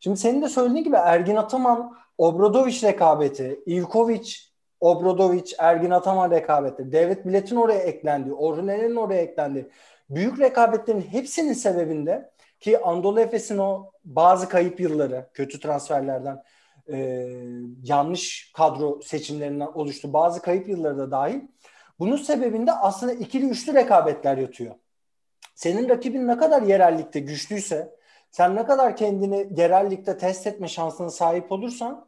Şimdi 0.00 0.16
senin 0.16 0.42
de 0.42 0.48
söylediğin 0.48 0.84
gibi 0.84 0.96
Ergin 0.96 1.36
Ataman, 1.36 1.96
Obradoviç 2.18 2.84
rekabeti, 2.84 3.60
Ivkovic, 3.66 4.34
Obradoviç, 4.80 5.54
Ergin 5.58 5.90
Ataman 5.90 6.30
rekabeti, 6.30 6.92
David 6.92 7.24
Blatt'in 7.24 7.56
oraya 7.56 7.80
eklendi, 7.80 8.32
Orhunen'in 8.32 8.96
oraya 8.96 9.22
eklendi. 9.22 9.68
Büyük 10.10 10.40
rekabetlerin 10.40 11.00
hepsinin 11.00 11.52
sebebinde 11.52 12.30
ki 12.60 12.78
Anadolu 12.78 13.20
Efes'in 13.20 13.58
o 13.58 13.90
bazı 14.04 14.48
kayıp 14.48 14.80
yılları, 14.80 15.26
kötü 15.34 15.60
transferlerden, 15.60 16.42
e, 16.92 17.28
yanlış 17.82 18.52
kadro 18.56 19.00
seçimlerinden 19.02 19.66
oluştu. 19.66 20.12
Bazı 20.12 20.42
kayıp 20.42 20.68
yılları 20.68 20.98
da 20.98 21.10
dahil. 21.10 21.40
Bunun 21.98 22.16
sebebinde 22.16 22.72
aslında 22.72 23.12
ikili 23.12 23.48
üçlü 23.48 23.74
rekabetler 23.74 24.38
yatıyor. 24.38 24.74
Senin 25.54 25.88
rakibin 25.88 26.28
ne 26.28 26.36
kadar 26.38 26.62
yerellikte 26.62 27.20
güçlüyse, 27.20 27.96
sen 28.30 28.56
ne 28.56 28.66
kadar 28.66 28.96
kendini 28.96 29.48
yerellikte 29.56 30.18
test 30.18 30.46
etme 30.46 30.68
şansına 30.68 31.10
sahip 31.10 31.52
olursan, 31.52 32.07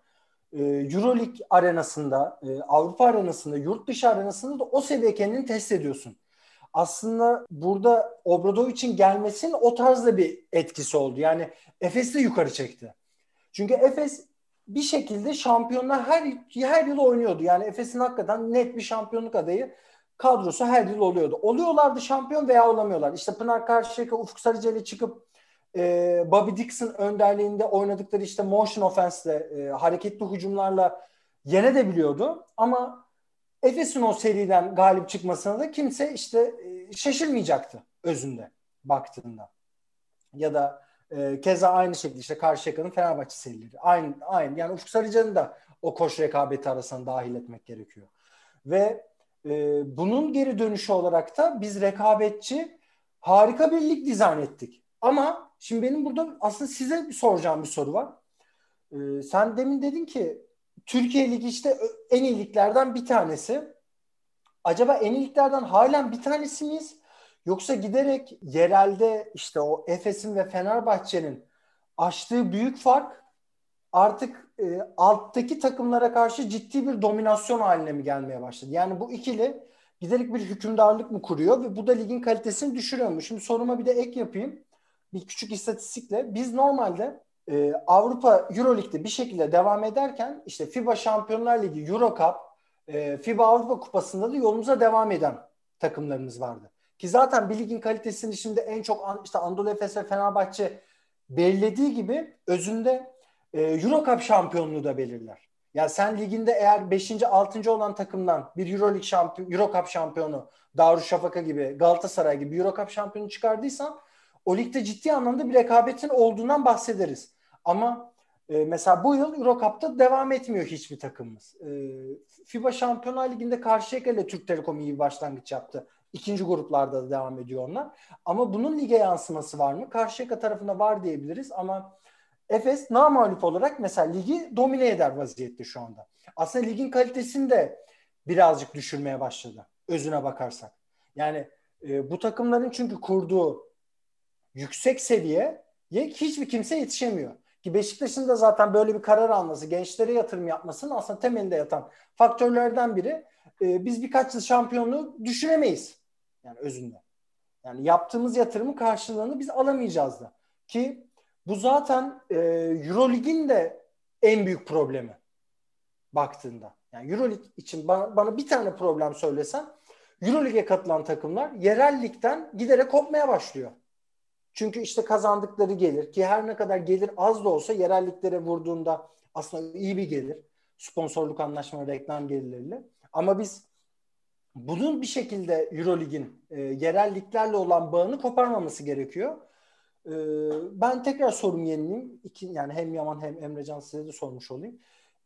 e, 0.53 0.63
Euroleague 0.65 1.47
arenasında, 1.51 2.41
e, 2.43 2.61
Avrupa 2.61 3.07
arenasında, 3.07 3.57
yurt 3.57 3.89
dışı 3.89 4.09
arenasında 4.09 4.59
da 4.59 4.65
o 4.65 4.81
seviye 4.81 5.15
kendini 5.15 5.47
test 5.47 5.73
ediyorsun 5.73 6.17
aslında 6.73 7.47
burada 7.51 8.21
Obradovic'in 8.25 8.97
gelmesinin 8.97 9.57
o 9.61 9.75
tarzda 9.75 10.17
bir 10.17 10.45
etkisi 10.53 10.97
oldu. 10.97 11.21
Yani 11.21 11.51
Efes'i 11.81 12.15
de 12.15 12.21
yukarı 12.21 12.53
çekti. 12.53 12.95
Çünkü 13.53 13.75
Efes 13.75 14.27
bir 14.69 14.83
şekilde 14.83 15.35
şampiyonlar 15.35 16.03
her 16.07 16.33
her 16.55 16.87
yıl 16.87 16.99
oynuyordu. 16.99 17.43
Yani 17.43 17.65
Efes'in 17.65 18.01
hakikaten 18.01 18.53
net 18.53 18.77
bir 18.77 18.81
şampiyonluk 18.81 19.35
adayı 19.35 19.75
kadrosu 20.19 20.67
her 20.67 20.87
yıl 20.87 21.01
oluyordu. 21.01 21.39
Oluyorlardı 21.43 22.01
şampiyon 22.01 22.49
veya 22.49 22.71
olamıyorlar. 22.71 23.13
İşte 23.13 23.35
Pınar 23.35 23.67
Karşıyaka, 23.67 24.17
Ufuk 24.17 24.41
Sarıceli 24.41 24.85
çıkıp 24.85 25.27
e, 25.77 26.25
Bobby 26.31 26.63
Dixon 26.63 26.95
önderliğinde 26.99 27.65
oynadıkları 27.65 28.23
işte 28.23 28.43
motion 28.43 28.85
offense'le 28.85 29.35
e, 29.35 29.69
hareketli 29.69 30.27
hücumlarla 30.27 31.07
yenebiliyordu. 31.45 32.47
Ama 32.57 33.07
Efes'in 33.63 34.03
o 34.03 34.13
seriden 34.13 34.75
galip 34.75 35.09
çıkmasına 35.09 35.59
da 35.59 35.71
kimse 35.71 36.13
işte 36.15 36.41
e, 36.41 36.93
şaşırmayacaktı 36.93 37.83
özünde 38.03 38.51
baktığında. 38.85 39.51
Ya 40.35 40.55
da 40.55 40.83
e, 41.11 41.41
keza 41.41 41.69
aynı 41.69 41.95
şekilde 41.95 42.21
işte 42.21 42.39
Karşıyaka'nın 42.39 42.91
Fenerbahçe 42.91 43.37
serileri. 43.37 43.81
Aynı, 43.81 44.15
aynı. 44.21 44.59
Yani 44.59 44.73
Ufuk 44.73 44.89
Sarıcan'ı 44.89 45.35
da 45.35 45.59
o 45.83 45.95
koş 45.95 46.21
rekabeti 46.21 46.71
arasına 46.71 47.07
dahil 47.07 47.35
etmek 47.35 47.67
gerekiyor. 47.67 48.07
Ve 48.67 49.07
e, 49.47 49.83
bunun 49.97 50.33
geri 50.33 50.59
dönüşü 50.59 50.93
olarak 50.93 51.39
da 51.39 51.61
biz 51.61 51.81
rekabetçi 51.81 52.79
harika 53.21 53.71
bir 53.71 53.81
lig 53.81 54.07
dizayn 54.07 54.39
ettik. 54.39 54.83
Ama 55.01 55.50
şimdi 55.61 55.83
benim 55.83 56.05
burada 56.05 56.37
aslında 56.41 56.71
size 56.71 57.13
soracağım 57.13 57.63
bir 57.63 57.69
soru 57.69 57.93
var. 57.93 58.09
E, 58.93 59.23
sen 59.23 59.57
demin 59.57 59.83
dedin 59.83 60.05
ki 60.05 60.43
Türkiye 60.87 61.31
Ligi 61.31 61.49
işte 61.49 61.79
en 62.11 62.25
iyi 62.25 62.39
liglerden 62.39 62.95
bir 62.95 63.07
tanesi. 63.07 63.65
Acaba 64.65 64.95
en 64.95 65.13
iyi 65.15 65.29
liglerden 65.29 65.63
halen 65.63 66.13
bir 66.13 66.23
tanesi 66.23 66.65
miyiz? 66.65 66.97
Yoksa 67.47 67.75
giderek 67.75 68.39
yerelde 68.43 69.33
işte 69.35 69.61
o 69.61 69.85
Efes'in 69.89 70.37
ve 70.37 70.49
Fenerbahçe'nin 70.49 71.45
açtığı 71.97 72.53
büyük 72.53 72.79
fark 72.79 73.25
artık 73.93 74.51
e, 74.59 74.81
alttaki 74.97 75.59
takımlara 75.59 76.13
karşı 76.13 76.49
ciddi 76.49 76.87
bir 76.87 77.03
dominasyon 77.03 77.61
haline 77.61 77.93
mi 77.93 78.03
gelmeye 78.03 78.43
başladı? 78.43 78.71
Yani 78.73 79.01
bu 79.01 79.13
ikili 79.13 79.63
giderek 80.01 80.35
bir 80.35 80.41
hükümdarlık 80.41 81.11
mı 81.11 81.23
kuruyor 81.23 81.65
ve 81.65 81.77
bu 81.77 81.87
da 81.87 81.93
ligin 81.93 82.21
kalitesini 82.21 82.75
düşürüyor 82.75 83.09
mu? 83.09 83.23
Şimdi 83.23 83.41
soruma 83.41 83.79
bir 83.79 83.87
de 83.87 83.93
ek 83.93 84.21
yapayım. 84.21 84.65
Bir 85.13 85.27
küçük 85.27 85.53
istatistikle 85.53 86.35
biz 86.35 86.55
normalde 86.55 87.21
e, 87.51 87.73
Avrupa 87.87 88.49
Euroleague'de 88.57 89.05
bir 89.05 89.09
şekilde 89.09 89.53
devam 89.53 89.85
ederken 89.85 90.43
işte 90.47 90.67
FIBA 90.67 90.97
Şampiyonlar 90.97 91.63
Ligi, 91.63 91.93
Euro 91.93 92.09
Cup, 92.09 92.37
e, 92.89 93.17
FIBA 93.17 93.47
Avrupa 93.47 93.81
Kupası'nda 93.81 94.33
da 94.33 94.37
yolumuza 94.37 94.81
devam 94.81 95.11
eden 95.11 95.39
takımlarımız 95.79 96.41
vardı. 96.41 96.71
Ki 96.99 97.09
zaten 97.09 97.51
bir 97.51 97.59
ligin 97.59 97.81
kalitesini 97.81 98.37
şimdi 98.37 98.61
en 98.61 98.83
çok 98.83 99.21
işte 99.25 99.39
Anadolu 99.39 99.71
Efes 99.71 99.97
ve 99.97 100.05
Fenerbahçe 100.05 100.81
belirlediği 101.31 101.95
gibi 101.95 102.37
özünde 102.47 103.11
e, 103.53 103.63
Euro 103.63 104.05
Cup 104.05 104.23
şampiyonluğu 104.23 104.85
da 104.85 104.99
belirler. 104.99 105.49
Yani 105.75 105.91
sen 105.91 106.19
liginde 106.19 106.53
eğer 106.53 106.91
5. 106.91 107.23
6. 107.23 107.73
olan 107.73 107.95
takımdan 107.95 108.51
bir 108.57 108.73
Euroleague 108.73 109.03
şampiyon, 109.03 109.51
Euro 109.51 109.73
Cup 109.73 109.87
şampiyonu, 109.87 110.51
Darüşşafaka 110.77 111.41
gibi, 111.41 111.77
Galatasaray 111.79 112.39
gibi 112.39 112.57
Euro 112.57 112.75
Cup 112.77 112.91
şampiyonu 112.91 113.29
çıkardıysan 113.29 114.01
o 114.45 114.57
ligde 114.57 114.85
ciddi 114.85 115.13
anlamda 115.13 115.49
bir 115.49 115.55
rekabetin 115.55 116.09
olduğundan 116.09 116.65
bahsederiz. 116.65 117.35
Ama 117.65 118.13
e, 118.49 118.65
mesela 118.65 119.05
bu 119.05 119.15
yıl 119.15 119.35
Euro 119.35 119.61
Cup'ta 119.61 119.99
devam 119.99 120.33
etmiyor 120.33 120.67
hiçbir 120.67 120.99
takımımız. 120.99 121.57
E, 121.61 121.69
FIBA 122.45 122.73
Şampiyonlar 122.73 123.31
Ligi'nde 123.31 123.61
Karşıyaka 123.61 124.11
ile 124.11 124.27
Türk 124.27 124.49
Telekom 124.49 124.81
iyi 124.81 124.95
bir 124.95 124.99
başlangıç 124.99 125.53
yaptı. 125.53 125.87
İkinci 126.13 126.45
gruplarda 126.45 127.03
da 127.03 127.11
devam 127.11 127.39
ediyor 127.39 127.69
onlar. 127.69 127.89
Ama 128.25 128.55
bunun 128.55 128.79
lige 128.79 128.97
yansıması 128.97 129.59
var 129.59 129.75
mı? 129.75 129.91
Karşıyaka 129.91 130.39
tarafında 130.39 130.79
var 130.79 131.03
diyebiliriz 131.03 131.53
ama 131.53 132.01
Efes 132.49 132.91
namalip 132.91 133.45
olarak 133.45 133.81
mesela 133.81 134.13
ligi 134.13 134.53
domine 134.57 134.89
eder 134.89 135.11
vaziyette 135.11 135.65
şu 135.65 135.81
anda. 135.81 136.07
Aslında 136.37 136.67
ligin 136.67 136.91
kalitesini 136.91 137.51
de 137.51 137.85
birazcık 138.27 138.75
düşürmeye 138.75 139.21
başladı. 139.21 139.67
Özüne 139.89 140.25
bakarsak. 140.25 140.73
Yani 141.17 141.49
e, 141.89 142.11
bu 142.11 142.19
takımların 142.19 142.71
çünkü 142.71 143.01
kurduğu 143.01 143.70
yüksek 144.55 145.01
seviyeye 145.01 145.65
hiçbir 145.93 146.49
kimse 146.49 146.77
yetişemiyor. 146.77 147.33
Ki 147.63 147.75
Beşiktaş'ın 147.75 148.29
da 148.29 148.37
zaten 148.37 148.75
böyle 148.75 148.95
bir 148.95 149.03
karar 149.03 149.31
alması, 149.31 149.67
gençlere 149.67 150.13
yatırım 150.13 150.49
yapmasının 150.49 150.95
aslında 150.95 151.21
temelinde 151.21 151.57
yatan 151.57 151.91
faktörlerden 152.15 152.97
biri 152.97 153.25
e, 153.63 153.85
biz 153.85 154.03
birkaç 154.03 154.35
yıl 154.35 154.41
şampiyonluğu 154.41 155.17
düşünemeyiz. 155.25 156.01
Yani 156.45 156.59
özünde. 156.59 157.03
Yani 157.65 157.85
yaptığımız 157.85 158.37
yatırımın 158.37 158.73
karşılığını 158.73 159.39
biz 159.39 159.51
alamayacağız 159.51 160.21
da. 160.21 160.33
Ki 160.69 161.07
bu 161.47 161.55
zaten 161.55 162.21
e, 162.31 162.39
Eurolig'in 162.89 163.49
de 163.49 163.83
en 164.23 164.47
büyük 164.47 164.69
problemi 164.69 165.19
baktığında. 166.13 166.75
Yani 166.93 167.13
Eurolig 167.13 167.41
için 167.57 167.89
bana, 167.89 168.17
bana 168.17 168.37
bir 168.37 168.47
tane 168.47 168.77
problem 168.77 169.15
söylesen 169.15 169.67
Eurolig'e 170.23 170.65
katılan 170.65 171.05
takımlar 171.05 171.51
yerel 171.51 172.03
ligden 172.03 172.51
giderek 172.57 172.91
kopmaya 172.91 173.29
başlıyor. 173.29 173.71
Çünkü 174.55 174.81
işte 174.81 175.05
kazandıkları 175.05 175.73
gelir 175.73 176.13
ki 176.13 176.27
her 176.27 176.47
ne 176.47 176.57
kadar 176.57 176.77
gelir 176.77 177.11
az 177.17 177.45
da 177.45 177.49
olsa 177.49 177.73
yerelliklere 177.73 178.39
vurduğunda 178.39 179.09
aslında 179.35 179.79
iyi 179.79 179.97
bir 179.97 180.03
gelir. 180.03 180.37
Sponsorluk 180.79 181.41
anlaşmaları, 181.41 181.87
reklam 181.87 182.29
gelirleriyle. 182.29 182.83
Ama 183.13 183.39
biz 183.39 183.65
bunun 184.55 185.03
bir 185.03 185.07
şekilde 185.07 185.69
Eurolig'in 185.73 186.43
e, 186.51 186.61
yerel 186.61 187.53
olan 187.53 187.93
bağını 187.93 188.21
koparmaması 188.21 188.83
gerekiyor. 188.83 189.37
E, 190.07 190.13
ben 190.73 191.03
tekrar 191.03 191.31
sorum 191.31 191.65
yenileyim. 191.65 192.21
İki, 192.25 192.47
yani 192.47 192.73
hem 192.73 192.95
Yaman 192.95 193.23
hem 193.23 193.45
Emrecan 193.45 193.81
size 193.81 194.07
de 194.07 194.13
sormuş 194.13 194.51
olayım. 194.51 194.79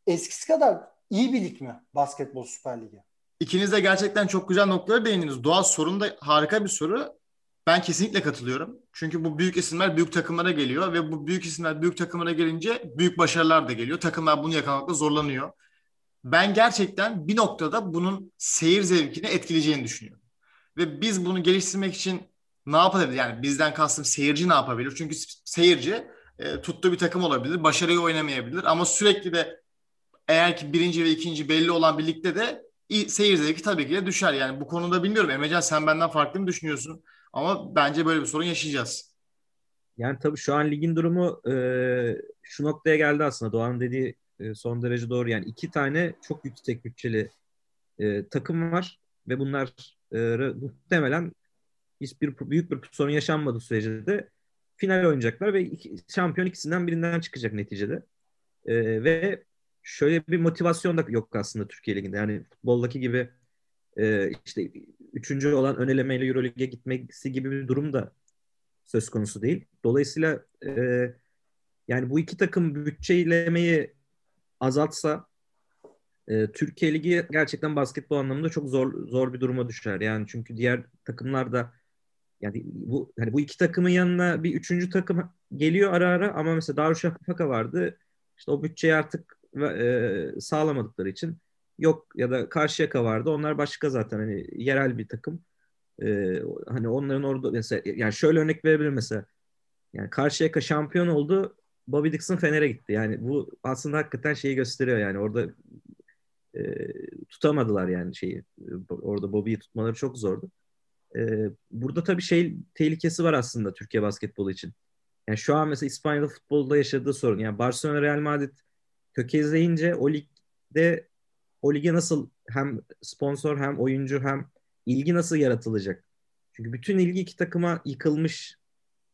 Eskisi 0.07 0.47
kadar 0.47 0.81
iyi 1.11 1.33
bir 1.33 1.41
lig 1.41 1.61
mi 1.61 1.81
basketbol 1.95 2.45
Süper 2.45 2.81
Ligi? 2.81 3.03
İkiniz 3.41 3.73
de 3.73 3.81
gerçekten 3.81 4.27
çok 4.27 4.49
güzel 4.49 4.67
noktaları 4.67 5.05
değindiniz. 5.05 5.45
Doğal 5.45 5.63
sorun 5.63 6.01
da 6.01 6.07
harika 6.21 6.65
bir 6.65 6.69
soru. 6.69 7.17
Ben 7.67 7.83
kesinlikle 7.83 8.23
katılıyorum. 8.23 8.84
Çünkü 8.95 9.25
bu 9.25 9.39
büyük 9.39 9.57
isimler 9.57 9.97
büyük 9.97 10.13
takımlara 10.13 10.51
geliyor 10.51 10.93
ve 10.93 11.13
bu 11.13 11.27
büyük 11.27 11.45
isimler 11.45 11.83
büyük 11.83 11.97
takımlara 11.97 12.33
gelince 12.33 12.83
büyük 12.97 13.19
başarılar 13.19 13.69
da 13.69 13.73
geliyor. 13.73 14.01
Takımlar 14.01 14.43
bunu 14.43 14.55
yakalamakta 14.55 14.95
zorlanıyor. 14.95 15.53
Ben 16.25 16.55
gerçekten 16.55 17.29
bir 17.29 17.37
noktada 17.37 17.95
bunun 17.95 18.33
seyir 18.39 18.83
zevkini 18.83 19.27
etkileyeceğini 19.27 19.85
düşünüyorum. 19.85 20.23
Ve 20.77 21.01
biz 21.01 21.25
bunu 21.27 21.43
geliştirmek 21.43 21.95
için 21.95 22.23
ne 22.67 22.77
yapabiliriz? 22.77 23.17
Yani 23.17 23.43
bizden 23.43 23.75
kastım 23.75 24.05
seyirci 24.05 24.49
ne 24.49 24.55
yapabilir? 24.55 24.95
Çünkü 24.99 25.17
seyirci 25.45 26.07
e, 26.39 26.61
tuttuğu 26.61 26.93
bir 26.93 26.99
takım 26.99 27.25
olabilir, 27.25 27.65
başarıyı 27.65 28.01
oynamayabilir 28.01 28.65
ama 28.65 28.85
sürekli 28.85 29.33
de 29.33 29.61
eğer 30.29 30.57
ki 30.57 30.73
birinci 30.73 31.05
ve 31.05 31.11
ikinci 31.11 31.49
belli 31.49 31.71
olan 31.71 31.99
birlikte 31.99 32.35
de 32.35 32.63
seyir 33.09 33.37
zevki 33.37 33.63
tabii 33.63 33.89
ki 33.89 33.95
de 33.95 34.07
düşer. 34.07 34.33
Yani 34.33 34.61
bu 34.61 34.67
konuda 34.67 35.03
bilmiyorum. 35.03 35.31
Emrecan 35.31 35.61
sen 35.61 35.87
benden 35.87 36.11
farklı 36.11 36.41
mı 36.41 36.47
düşünüyorsun? 36.47 37.05
Ama 37.35 37.75
bence 37.75 38.07
böyle 38.07 38.21
bir 38.21 38.27
sorun 38.27 38.45
yaşayacağız. 38.45 39.15
Yani 39.99 40.19
tabii 40.19 40.37
şu 40.37 40.55
an 40.55 40.71
ligin 40.71 40.97
durumu 40.97 41.41
e, 41.51 41.55
şu 42.43 42.65
noktaya 42.65 42.97
geldi 42.97 43.25
aslında. 43.25 43.53
Doğan 43.53 43.81
dediği 43.81 44.17
e, 44.41 44.55
son 44.55 44.83
derece 44.83 45.11
doğru. 45.11 45.31
Yani 45.31 45.45
iki 45.45 45.71
tane 45.71 46.15
çok 46.29 46.45
yüksek 46.45 46.85
bütçeli 46.85 47.31
e, 47.99 48.29
takım 48.29 48.73
var 48.73 49.01
ve 49.29 49.39
bunlar 49.39 49.97
e, 50.13 50.19
muhtemelen 50.37 51.33
hiçbir 52.01 52.51
büyük 52.51 52.71
bir 52.71 52.79
sorun 52.93 53.11
yaşanmadığı 53.11 53.61
sürece 53.61 54.07
de 54.07 54.29
final 54.77 55.05
oynayacaklar 55.05 55.55
ve 55.55 55.63
iki, 55.63 55.97
şampiyon 56.09 56.47
ikisinden 56.47 56.87
birinden 56.87 57.21
çıkacak 57.21 57.53
neticede. 57.53 58.03
E, 58.67 59.05
ve 59.05 59.45
şöyle 59.83 60.27
bir 60.27 60.39
motivasyon 60.39 60.99
da 60.99 61.05
yok 61.09 61.37
aslında 61.37 61.69
Türkiye 61.69 61.97
Ligi'nde. 61.97 62.17
Yani 62.17 62.45
futboldaki 62.45 63.01
gibi 63.01 63.31
e, 63.97 64.31
işte 64.47 64.71
üçüncü 65.25 65.53
olan 65.53 65.77
ön 65.77 65.89
elemeyle 65.89 66.27
Euroleague'e 66.27 66.67
gitmesi 66.67 67.33
gibi 67.33 67.51
bir 67.51 67.69
durum 67.69 67.93
da 67.93 68.13
söz 68.85 69.09
konusu 69.09 69.43
değil. 69.43 69.65
Dolayısıyla 69.85 70.45
e, 70.67 70.71
yani 71.89 72.11
bu 72.11 72.19
iki 72.19 72.37
takım 72.37 72.87
bütçelemeyi 72.87 73.95
azaltsa 74.61 75.27
e, 76.29 76.53
Türkiye 76.53 76.95
Ligi 76.95 77.27
gerçekten 77.31 77.77
basketbol 77.77 78.17
anlamında 78.17 78.49
çok 78.49 78.69
zor 78.69 79.09
zor 79.09 79.33
bir 79.33 79.41
duruma 79.41 79.69
düşer. 79.69 80.01
Yani 80.01 80.27
çünkü 80.29 80.57
diğer 80.57 80.83
takımlar 81.05 81.53
da 81.53 81.73
yani 82.41 82.63
bu 82.65 83.13
hani 83.19 83.33
bu 83.33 83.41
iki 83.41 83.59
takımın 83.59 83.89
yanına 83.89 84.43
bir 84.43 84.55
üçüncü 84.55 84.91
takım 84.91 85.31
geliyor 85.57 85.93
ara 85.93 86.09
ara 86.09 86.35
ama 86.35 86.55
mesela 86.55 86.77
Darüşşafaka 86.77 87.49
vardı. 87.49 87.99
İşte 88.39 88.51
o 88.51 88.63
bütçeyi 88.63 88.95
artık 88.95 89.39
e, 89.79 90.41
sağlamadıkları 90.41 91.09
için 91.09 91.39
yok 91.79 92.07
ya 92.17 92.31
da 92.31 92.49
Karşıyaka 92.49 93.05
vardı. 93.05 93.31
Onlar 93.31 93.59
başka 93.59 93.91
zaten 93.91 94.19
hani 94.19 94.47
yerel 94.57 94.99
bir 94.99 95.09
takım. 95.09 95.45
Ee, 96.03 96.43
hani 96.69 96.89
onların 96.89 97.23
orada 97.23 97.51
mesela 97.51 97.83
yani 97.85 98.13
şöyle 98.13 98.39
örnek 98.41 98.65
verebilirim 98.65 98.95
mesela. 98.95 99.27
Yani 99.93 100.11
Karşıyaka 100.11 100.61
şampiyon 100.61 101.09
oldu. 101.09 101.57
Bobby 101.89 102.13
Dixon 102.13 102.37
Fener'e 102.37 102.69
gitti. 102.69 102.93
Yani 102.93 103.19
bu 103.23 103.51
aslında 103.63 103.97
hakikaten 103.97 104.35
şeyi 104.35 104.55
gösteriyor 104.55 104.99
yani 104.99 105.19
orada 105.19 105.47
e, 106.57 106.63
tutamadılar 107.29 107.89
yani 107.89 108.17
şeyi. 108.17 108.45
Orada 108.89 109.33
Bobby'yi 109.33 109.59
tutmaları 109.59 109.95
çok 109.95 110.19
zordu. 110.19 110.51
E, 111.17 111.49
burada 111.71 112.05
tabii 112.05 112.23
şey 112.23 112.57
tehlikesi 112.75 113.25
var 113.25 113.33
aslında 113.33 113.75
Türkiye 113.75 114.03
basketbolu 114.03 114.51
için. 114.51 114.73
Yani 115.29 115.39
şu 115.39 115.55
an 115.57 115.69
mesela 115.69 115.87
İspanya'da 115.87 116.29
futbolda 116.29 116.77
yaşadığı 116.77 117.15
sorun. 117.15 117.39
Yani 117.39 117.59
Barcelona 117.59 118.03
Real 118.03 118.21
Madrid 118.21 118.53
tökezleyince 119.15 119.95
o 119.95 120.11
ligde 120.11 121.09
o 121.65 121.75
lige 121.75 121.95
nasıl 121.95 122.29
hem 122.49 122.81
sponsor 123.03 123.59
hem 123.59 123.81
oyuncu 123.81 124.21
hem 124.21 124.51
ilgi 124.87 125.15
nasıl 125.15 125.37
yaratılacak? 125.37 126.05
Çünkü 126.53 126.73
bütün 126.73 126.99
ilgi 126.99 127.21
iki 127.21 127.37
takıma 127.37 127.83
yıkılmış 127.85 128.57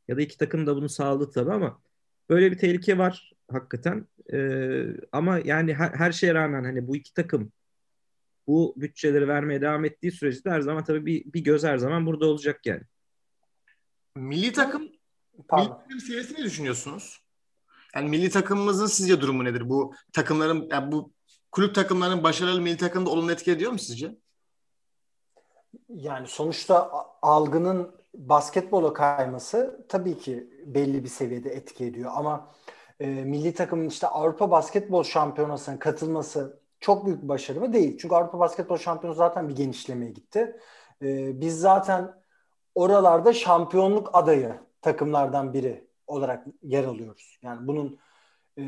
ya 0.09 0.17
da 0.17 0.21
iki 0.23 0.39
takım 0.39 0.67
da 0.67 0.77
bunu 0.77 0.89
sağladı 0.89 1.31
tabii 1.31 1.53
ama 1.53 1.83
böyle 2.31 2.53
bir 2.53 2.59
tehlike 2.59 2.99
var 2.99 3.33
hakikaten. 3.51 4.07
Ee, 4.33 4.87
ama 5.13 5.39
yani 5.39 5.75
her, 5.75 5.91
her 5.91 6.13
şeye 6.13 6.35
rağmen 6.35 6.65
hani 6.65 6.87
bu 6.87 6.97
iki 6.97 7.15
takım 7.15 7.53
bu 8.47 8.75
bütçeleri 8.77 9.29
vermeye 9.29 9.61
devam 9.61 9.85
ettiği 9.85 10.13
sürece 10.13 10.45
de 10.45 10.51
her 10.51 10.61
zaman 10.61 10.85
tabii 10.85 11.07
bir, 11.07 11.33
bir 11.33 11.45
göz 11.45 11.65
her 11.65 11.79
zaman 11.79 12.07
burada 12.07 12.27
olacak 12.27 12.67
yani. 12.67 12.83
Milli 14.17 14.53
takım 14.53 14.89
Pardon. 15.49 15.67
milli 15.69 15.83
takım 15.83 16.01
seviyesi 16.01 16.35
ne 16.35 16.45
düşünüyorsunuz? 16.45 17.21
Yani 17.95 18.09
milli 18.09 18.31
takımımızın 18.31 18.87
sizce 18.87 19.21
durumu 19.21 19.45
nedir? 19.45 19.69
Bu 19.69 19.95
takımların 20.13 20.69
yani 20.71 20.93
bu 20.93 21.13
kulüp 21.53 21.75
takımlarının 21.75 22.25
başarılı 22.25 22.61
milli 22.61 22.77
takımda 22.77 23.11
olumlu 23.11 23.33
etki 23.33 23.53
ediyor 23.53 23.73
mu 23.73 23.79
sizce? 23.79 24.17
Yani 25.89 26.29
sonuçta 26.29 26.91
algının 27.23 27.95
basketbola 28.15 28.93
kayması 28.93 29.87
tabii 29.89 30.19
ki 30.19 30.51
belli 30.67 31.05
bir 31.05 31.09
seviyede 31.09 31.51
etki 31.51 31.85
ediyor 31.85 32.11
ama 32.15 32.51
e, 33.01 33.07
milli 33.07 33.55
takımın 33.55 33.89
işte 33.89 34.07
Avrupa 34.07 34.51
Basketbol 34.51 35.03
Şampiyonası'na 35.03 35.79
katılması 35.79 36.61
çok 36.81 37.07
büyük 37.07 37.23
bir 37.23 37.29
başarı 37.29 37.61
mı? 37.61 37.73
Değil. 37.73 37.99
Çünkü 38.01 38.15
Avrupa 38.15 38.39
Basketbol 38.39 38.77
Şampiyonası 38.77 39.19
zaten 39.19 39.49
bir 39.49 39.57
genişlemeye 39.57 40.11
gitti. 40.11 40.57
E, 41.03 41.41
biz 41.41 41.61
zaten 41.61 42.15
oralarda 42.75 43.33
şampiyonluk 43.33 44.11
adayı 44.13 44.55
takımlardan 44.83 45.53
biri 45.55 45.89
olarak 46.07 46.47
yer 46.63 46.85
alıyoruz. 46.85 47.39
Yani 47.43 47.67
bunun 47.67 47.99
e, 48.59 48.65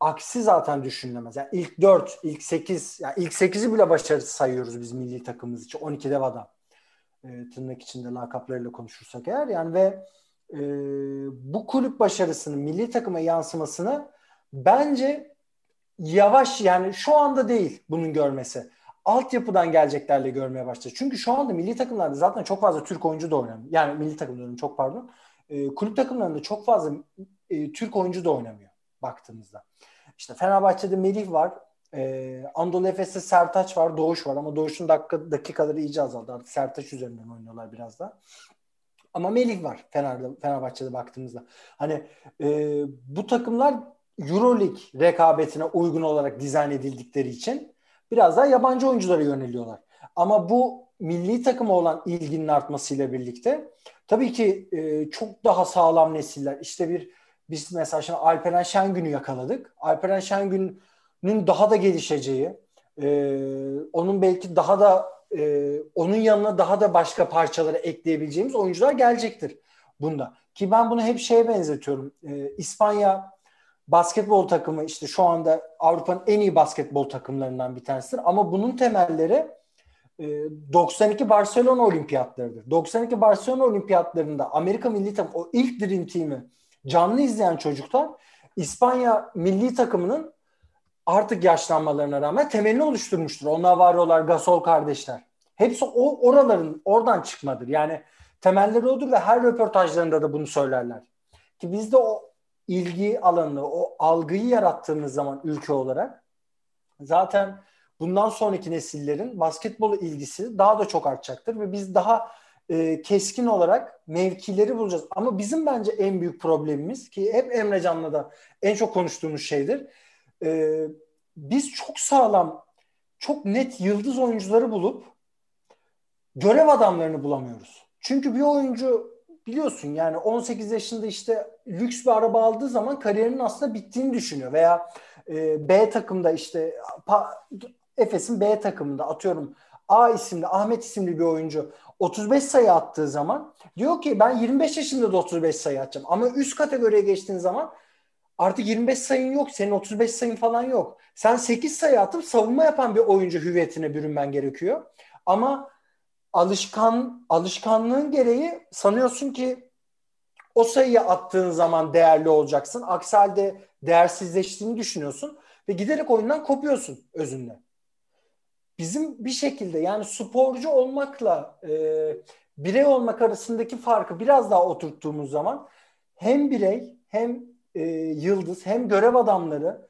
aksi 0.00 0.42
zaten 0.42 0.84
düşünülemez. 0.84 1.36
Yani 1.36 1.48
ilk 1.52 1.80
4, 1.80 2.18
ilk 2.22 2.42
8, 2.42 3.00
yani 3.00 3.14
ilk 3.16 3.32
8'i 3.32 3.72
bile 3.72 3.90
başarısız 3.90 4.30
sayıyoruz 4.30 4.80
biz 4.80 4.92
milli 4.92 5.22
takımımız 5.22 5.64
için. 5.64 5.78
12 5.78 6.10
dev 6.10 6.22
adam. 6.22 6.48
E, 7.24 7.28
tırnak 7.54 7.82
içinde 7.82 8.08
lakaplarıyla 8.08 8.72
konuşursak 8.72 9.28
eğer. 9.28 9.48
Yani 9.48 9.74
ve 9.74 10.06
e, 10.52 10.58
bu 11.52 11.66
kulüp 11.66 12.00
başarısının 12.00 12.58
milli 12.58 12.90
takıma 12.90 13.20
yansımasını 13.20 14.08
bence 14.52 15.34
yavaş 15.98 16.60
yani 16.60 16.94
şu 16.94 17.16
anda 17.16 17.48
değil 17.48 17.82
bunun 17.90 18.12
görmesi. 18.12 18.70
Altyapıdan 19.04 19.72
geleceklerle 19.72 20.30
görmeye 20.30 20.66
başladı. 20.66 20.94
Çünkü 20.96 21.18
şu 21.18 21.32
anda 21.32 21.52
milli 21.52 21.76
takımlarda 21.76 22.14
zaten 22.14 22.42
çok 22.42 22.60
fazla 22.60 22.84
Türk 22.84 23.04
oyuncu 23.04 23.30
da 23.30 23.36
oynamıyor. 23.36 23.68
Yani 23.70 23.98
milli 23.98 24.16
takımların 24.16 24.56
çok 24.56 24.76
pardon. 24.76 25.10
E, 25.48 25.74
kulüp 25.74 25.96
takımlarında 25.96 26.42
çok 26.42 26.64
fazla 26.64 26.92
e, 27.50 27.72
Türk 27.72 27.96
oyuncu 27.96 28.24
da 28.24 28.30
oynamıyor 28.30 28.70
baktığımızda. 29.02 29.64
İşte 30.18 30.34
Fenerbahçe'de 30.34 30.96
Melih 30.96 31.32
var. 31.32 31.52
E, 31.94 32.44
Anadolu 32.54 32.88
Efes'te 32.88 33.20
Sertaç 33.20 33.76
var. 33.76 33.96
Doğuş 33.96 34.26
var 34.26 34.36
ama 34.36 34.56
Doğuş'un 34.56 34.88
dakika, 34.88 35.30
dakikaları 35.30 35.80
iyice 35.80 36.02
azaldı. 36.02 36.32
Artık 36.32 36.48
Sertaç 36.48 36.92
üzerinden 36.92 37.28
oynuyorlar 37.28 37.72
biraz 37.72 37.98
da. 37.98 38.18
Ama 39.14 39.30
Melih 39.30 39.64
var 39.64 39.84
Fener'de, 39.90 40.28
Fenerbahçe'de 40.42 40.92
baktığımızda. 40.92 41.44
Hani 41.78 42.02
e, 42.42 42.82
bu 43.08 43.26
takımlar 43.26 43.74
Euroleague 44.18 44.80
rekabetine 44.94 45.64
uygun 45.64 46.02
olarak 46.02 46.40
dizayn 46.40 46.70
edildikleri 46.70 47.28
için 47.28 47.74
biraz 48.10 48.36
daha 48.36 48.46
yabancı 48.46 48.88
oyunculara 48.88 49.22
yöneliyorlar. 49.22 49.80
Ama 50.16 50.48
bu 50.48 50.86
milli 51.00 51.42
takıma 51.42 51.74
olan 51.74 52.02
ilginin 52.06 52.48
artmasıyla 52.48 53.12
birlikte 53.12 53.70
tabii 54.08 54.32
ki 54.32 54.68
e, 54.72 55.10
çok 55.10 55.44
daha 55.44 55.64
sağlam 55.64 56.14
nesiller. 56.14 56.58
İşte 56.60 56.88
bir 56.88 57.10
biz 57.50 57.72
mesela 57.72 58.02
şimdi 58.02 58.18
Alperen 58.18 58.62
Şengün'ü 58.62 59.08
yakaladık. 59.08 59.74
Alperen 59.80 60.20
Şengün'ün 60.20 61.46
daha 61.46 61.70
da 61.70 61.76
gelişeceği, 61.76 62.56
e, 63.02 63.08
onun 63.92 64.22
belki 64.22 64.56
daha 64.56 64.80
da 64.80 65.16
e, 65.38 65.72
onun 65.94 66.16
yanına 66.16 66.58
daha 66.58 66.80
da 66.80 66.94
başka 66.94 67.28
parçaları 67.28 67.76
ekleyebileceğimiz 67.76 68.54
oyuncular 68.54 68.92
gelecektir 68.92 69.58
bunda. 70.00 70.34
Ki 70.54 70.70
ben 70.70 70.90
bunu 70.90 71.02
hep 71.02 71.18
şeye 71.18 71.48
benzetiyorum. 71.48 72.12
E, 72.28 72.50
İspanya 72.56 73.30
basketbol 73.88 74.48
takımı 74.48 74.84
işte 74.84 75.06
şu 75.06 75.22
anda 75.22 75.62
Avrupa'nın 75.78 76.22
en 76.26 76.40
iyi 76.40 76.54
basketbol 76.54 77.08
takımlarından 77.08 77.76
bir 77.76 77.84
tanesidir. 77.84 78.20
Ama 78.24 78.52
bunun 78.52 78.76
temelleri 78.76 79.46
92 80.18 81.24
e, 81.24 81.28
Barcelona 81.28 81.82
olimpiyatlarıdır. 81.82 82.70
92 82.70 83.20
Barcelona 83.20 83.64
olimpiyatlarında 83.64 84.54
Amerika 84.54 84.90
milli 84.90 85.14
takım 85.14 85.34
o 85.34 85.50
ilk 85.52 85.80
Dream 85.80 86.06
Team'i 86.06 86.44
canlı 86.86 87.20
izleyen 87.20 87.56
çocuklar 87.56 88.08
İspanya 88.56 89.30
milli 89.34 89.74
takımının 89.74 90.34
artık 91.06 91.44
yaşlanmalarına 91.44 92.20
rağmen 92.20 92.48
temelini 92.48 92.82
oluşturmuştur. 92.82 93.46
Onlar 93.46 93.76
varıyorlar 93.76 94.20
Gasol 94.20 94.60
kardeşler. 94.60 95.20
Hepsi 95.54 95.84
o 95.84 96.28
oraların 96.28 96.82
oradan 96.84 97.22
çıkmadır. 97.22 97.68
Yani 97.68 98.02
temelleri 98.40 98.88
odur 98.88 99.12
ve 99.12 99.18
her 99.18 99.42
röportajlarında 99.42 100.22
da 100.22 100.32
bunu 100.32 100.46
söylerler. 100.46 101.02
Ki 101.58 101.72
biz 101.72 101.92
de 101.92 101.96
o 101.96 102.30
ilgi 102.68 103.20
alanını, 103.20 103.66
o 103.66 103.96
algıyı 103.98 104.46
yarattığımız 104.46 105.14
zaman 105.14 105.40
ülke 105.44 105.72
olarak 105.72 106.24
zaten 107.00 107.60
bundan 108.00 108.28
sonraki 108.28 108.70
nesillerin 108.70 109.40
basketbol 109.40 109.98
ilgisi 109.98 110.58
daha 110.58 110.78
da 110.78 110.88
çok 110.88 111.06
artacaktır 111.06 111.60
ve 111.60 111.72
biz 111.72 111.94
daha 111.94 112.30
e, 112.70 113.02
keskin 113.02 113.46
olarak 113.46 114.00
mevkileri 114.06 114.78
bulacağız. 114.78 115.04
Ama 115.10 115.38
bizim 115.38 115.66
bence 115.66 115.92
en 115.92 116.20
büyük 116.20 116.40
problemimiz 116.40 117.10
ki 117.10 117.32
hep 117.32 117.54
Emre 117.54 117.80
Can'la 117.80 118.12
da 118.12 118.30
en 118.62 118.74
çok 118.74 118.94
konuştuğumuz 118.94 119.42
şeydir. 119.42 119.86
E, 120.44 120.80
biz 121.36 121.72
çok 121.72 121.98
sağlam, 121.98 122.64
çok 123.18 123.44
net 123.44 123.80
yıldız 123.80 124.18
oyuncuları 124.18 124.70
bulup 124.70 125.04
görev 126.36 126.68
adamlarını 126.68 127.24
bulamıyoruz. 127.24 127.86
Çünkü 128.00 128.34
bir 128.34 128.40
oyuncu 128.40 129.16
biliyorsun 129.46 129.94
yani 129.94 130.16
18 130.16 130.72
yaşında 130.72 131.06
işte 131.06 131.50
lüks 131.68 132.06
bir 132.06 132.10
araba 132.10 132.42
aldığı 132.42 132.68
zaman 132.68 133.00
kariyerinin 133.00 133.38
aslında 133.38 133.74
bittiğini 133.74 134.12
düşünüyor 134.12 134.52
veya 134.52 134.90
e, 135.28 135.68
B 135.68 135.90
takımda 135.90 136.30
işte 136.30 136.76
Efes'in 137.96 138.40
B 138.40 138.60
takımında 138.60 139.08
atıyorum 139.08 139.54
A 139.88 140.10
isimli 140.10 140.46
Ahmet 140.46 140.84
isimli 140.84 141.18
bir 141.18 141.24
oyuncu 141.24 141.72
35 141.98 142.42
sayı 142.42 142.72
attığı 142.72 143.08
zaman 143.08 143.54
diyor 143.76 144.02
ki 144.02 144.20
ben 144.20 144.36
25 144.36 144.76
yaşında 144.76 145.12
da 145.12 145.16
35 145.16 145.56
sayı 145.56 145.80
atacağım. 145.80 146.06
Ama 146.10 146.28
üst 146.28 146.56
kategoriye 146.56 147.00
geçtiğin 147.02 147.38
zaman 147.38 147.72
artık 148.38 148.66
25 148.66 148.98
sayın 148.98 149.32
yok. 149.32 149.50
Senin 149.50 149.70
35 149.70 150.10
sayın 150.10 150.36
falan 150.36 150.62
yok. 150.62 150.98
Sen 151.14 151.36
8 151.36 151.76
sayı 151.76 152.00
atıp 152.00 152.24
savunma 152.24 152.64
yapan 152.64 152.94
bir 152.94 153.00
oyuncu 153.00 153.38
hüviyetine 153.38 153.94
bürünmen 153.94 154.32
gerekiyor. 154.32 154.82
Ama 155.26 155.70
alışkan 156.32 157.26
alışkanlığın 157.28 158.10
gereği 158.10 158.66
sanıyorsun 158.70 159.32
ki 159.32 159.70
o 160.54 160.64
sayıyı 160.64 161.00
attığın 161.00 161.50
zaman 161.50 161.94
değerli 161.94 162.28
olacaksın. 162.28 162.82
Aksi 162.86 163.16
halde 163.16 163.60
değersizleştiğini 163.82 164.76
düşünüyorsun 164.76 165.38
ve 165.68 165.72
giderek 165.72 166.10
oyundan 166.10 166.44
kopuyorsun 166.44 167.04
özünde 167.14 167.65
bizim 168.78 169.24
bir 169.24 169.30
şekilde 169.30 169.78
yani 169.78 170.04
sporcu 170.04 170.68
olmakla 170.68 171.58
e, 171.68 171.70
birey 172.58 172.86
olmak 172.86 173.22
arasındaki 173.22 173.76
farkı 173.76 174.20
biraz 174.20 174.50
daha 174.50 174.66
oturttuğumuz 174.66 175.30
zaman 175.30 175.68
hem 176.14 176.50
birey 176.50 176.96
hem 177.08 177.44
e, 177.74 177.82
yıldız 178.16 178.66
hem 178.66 178.88
görev 178.88 179.14
adamları 179.14 179.86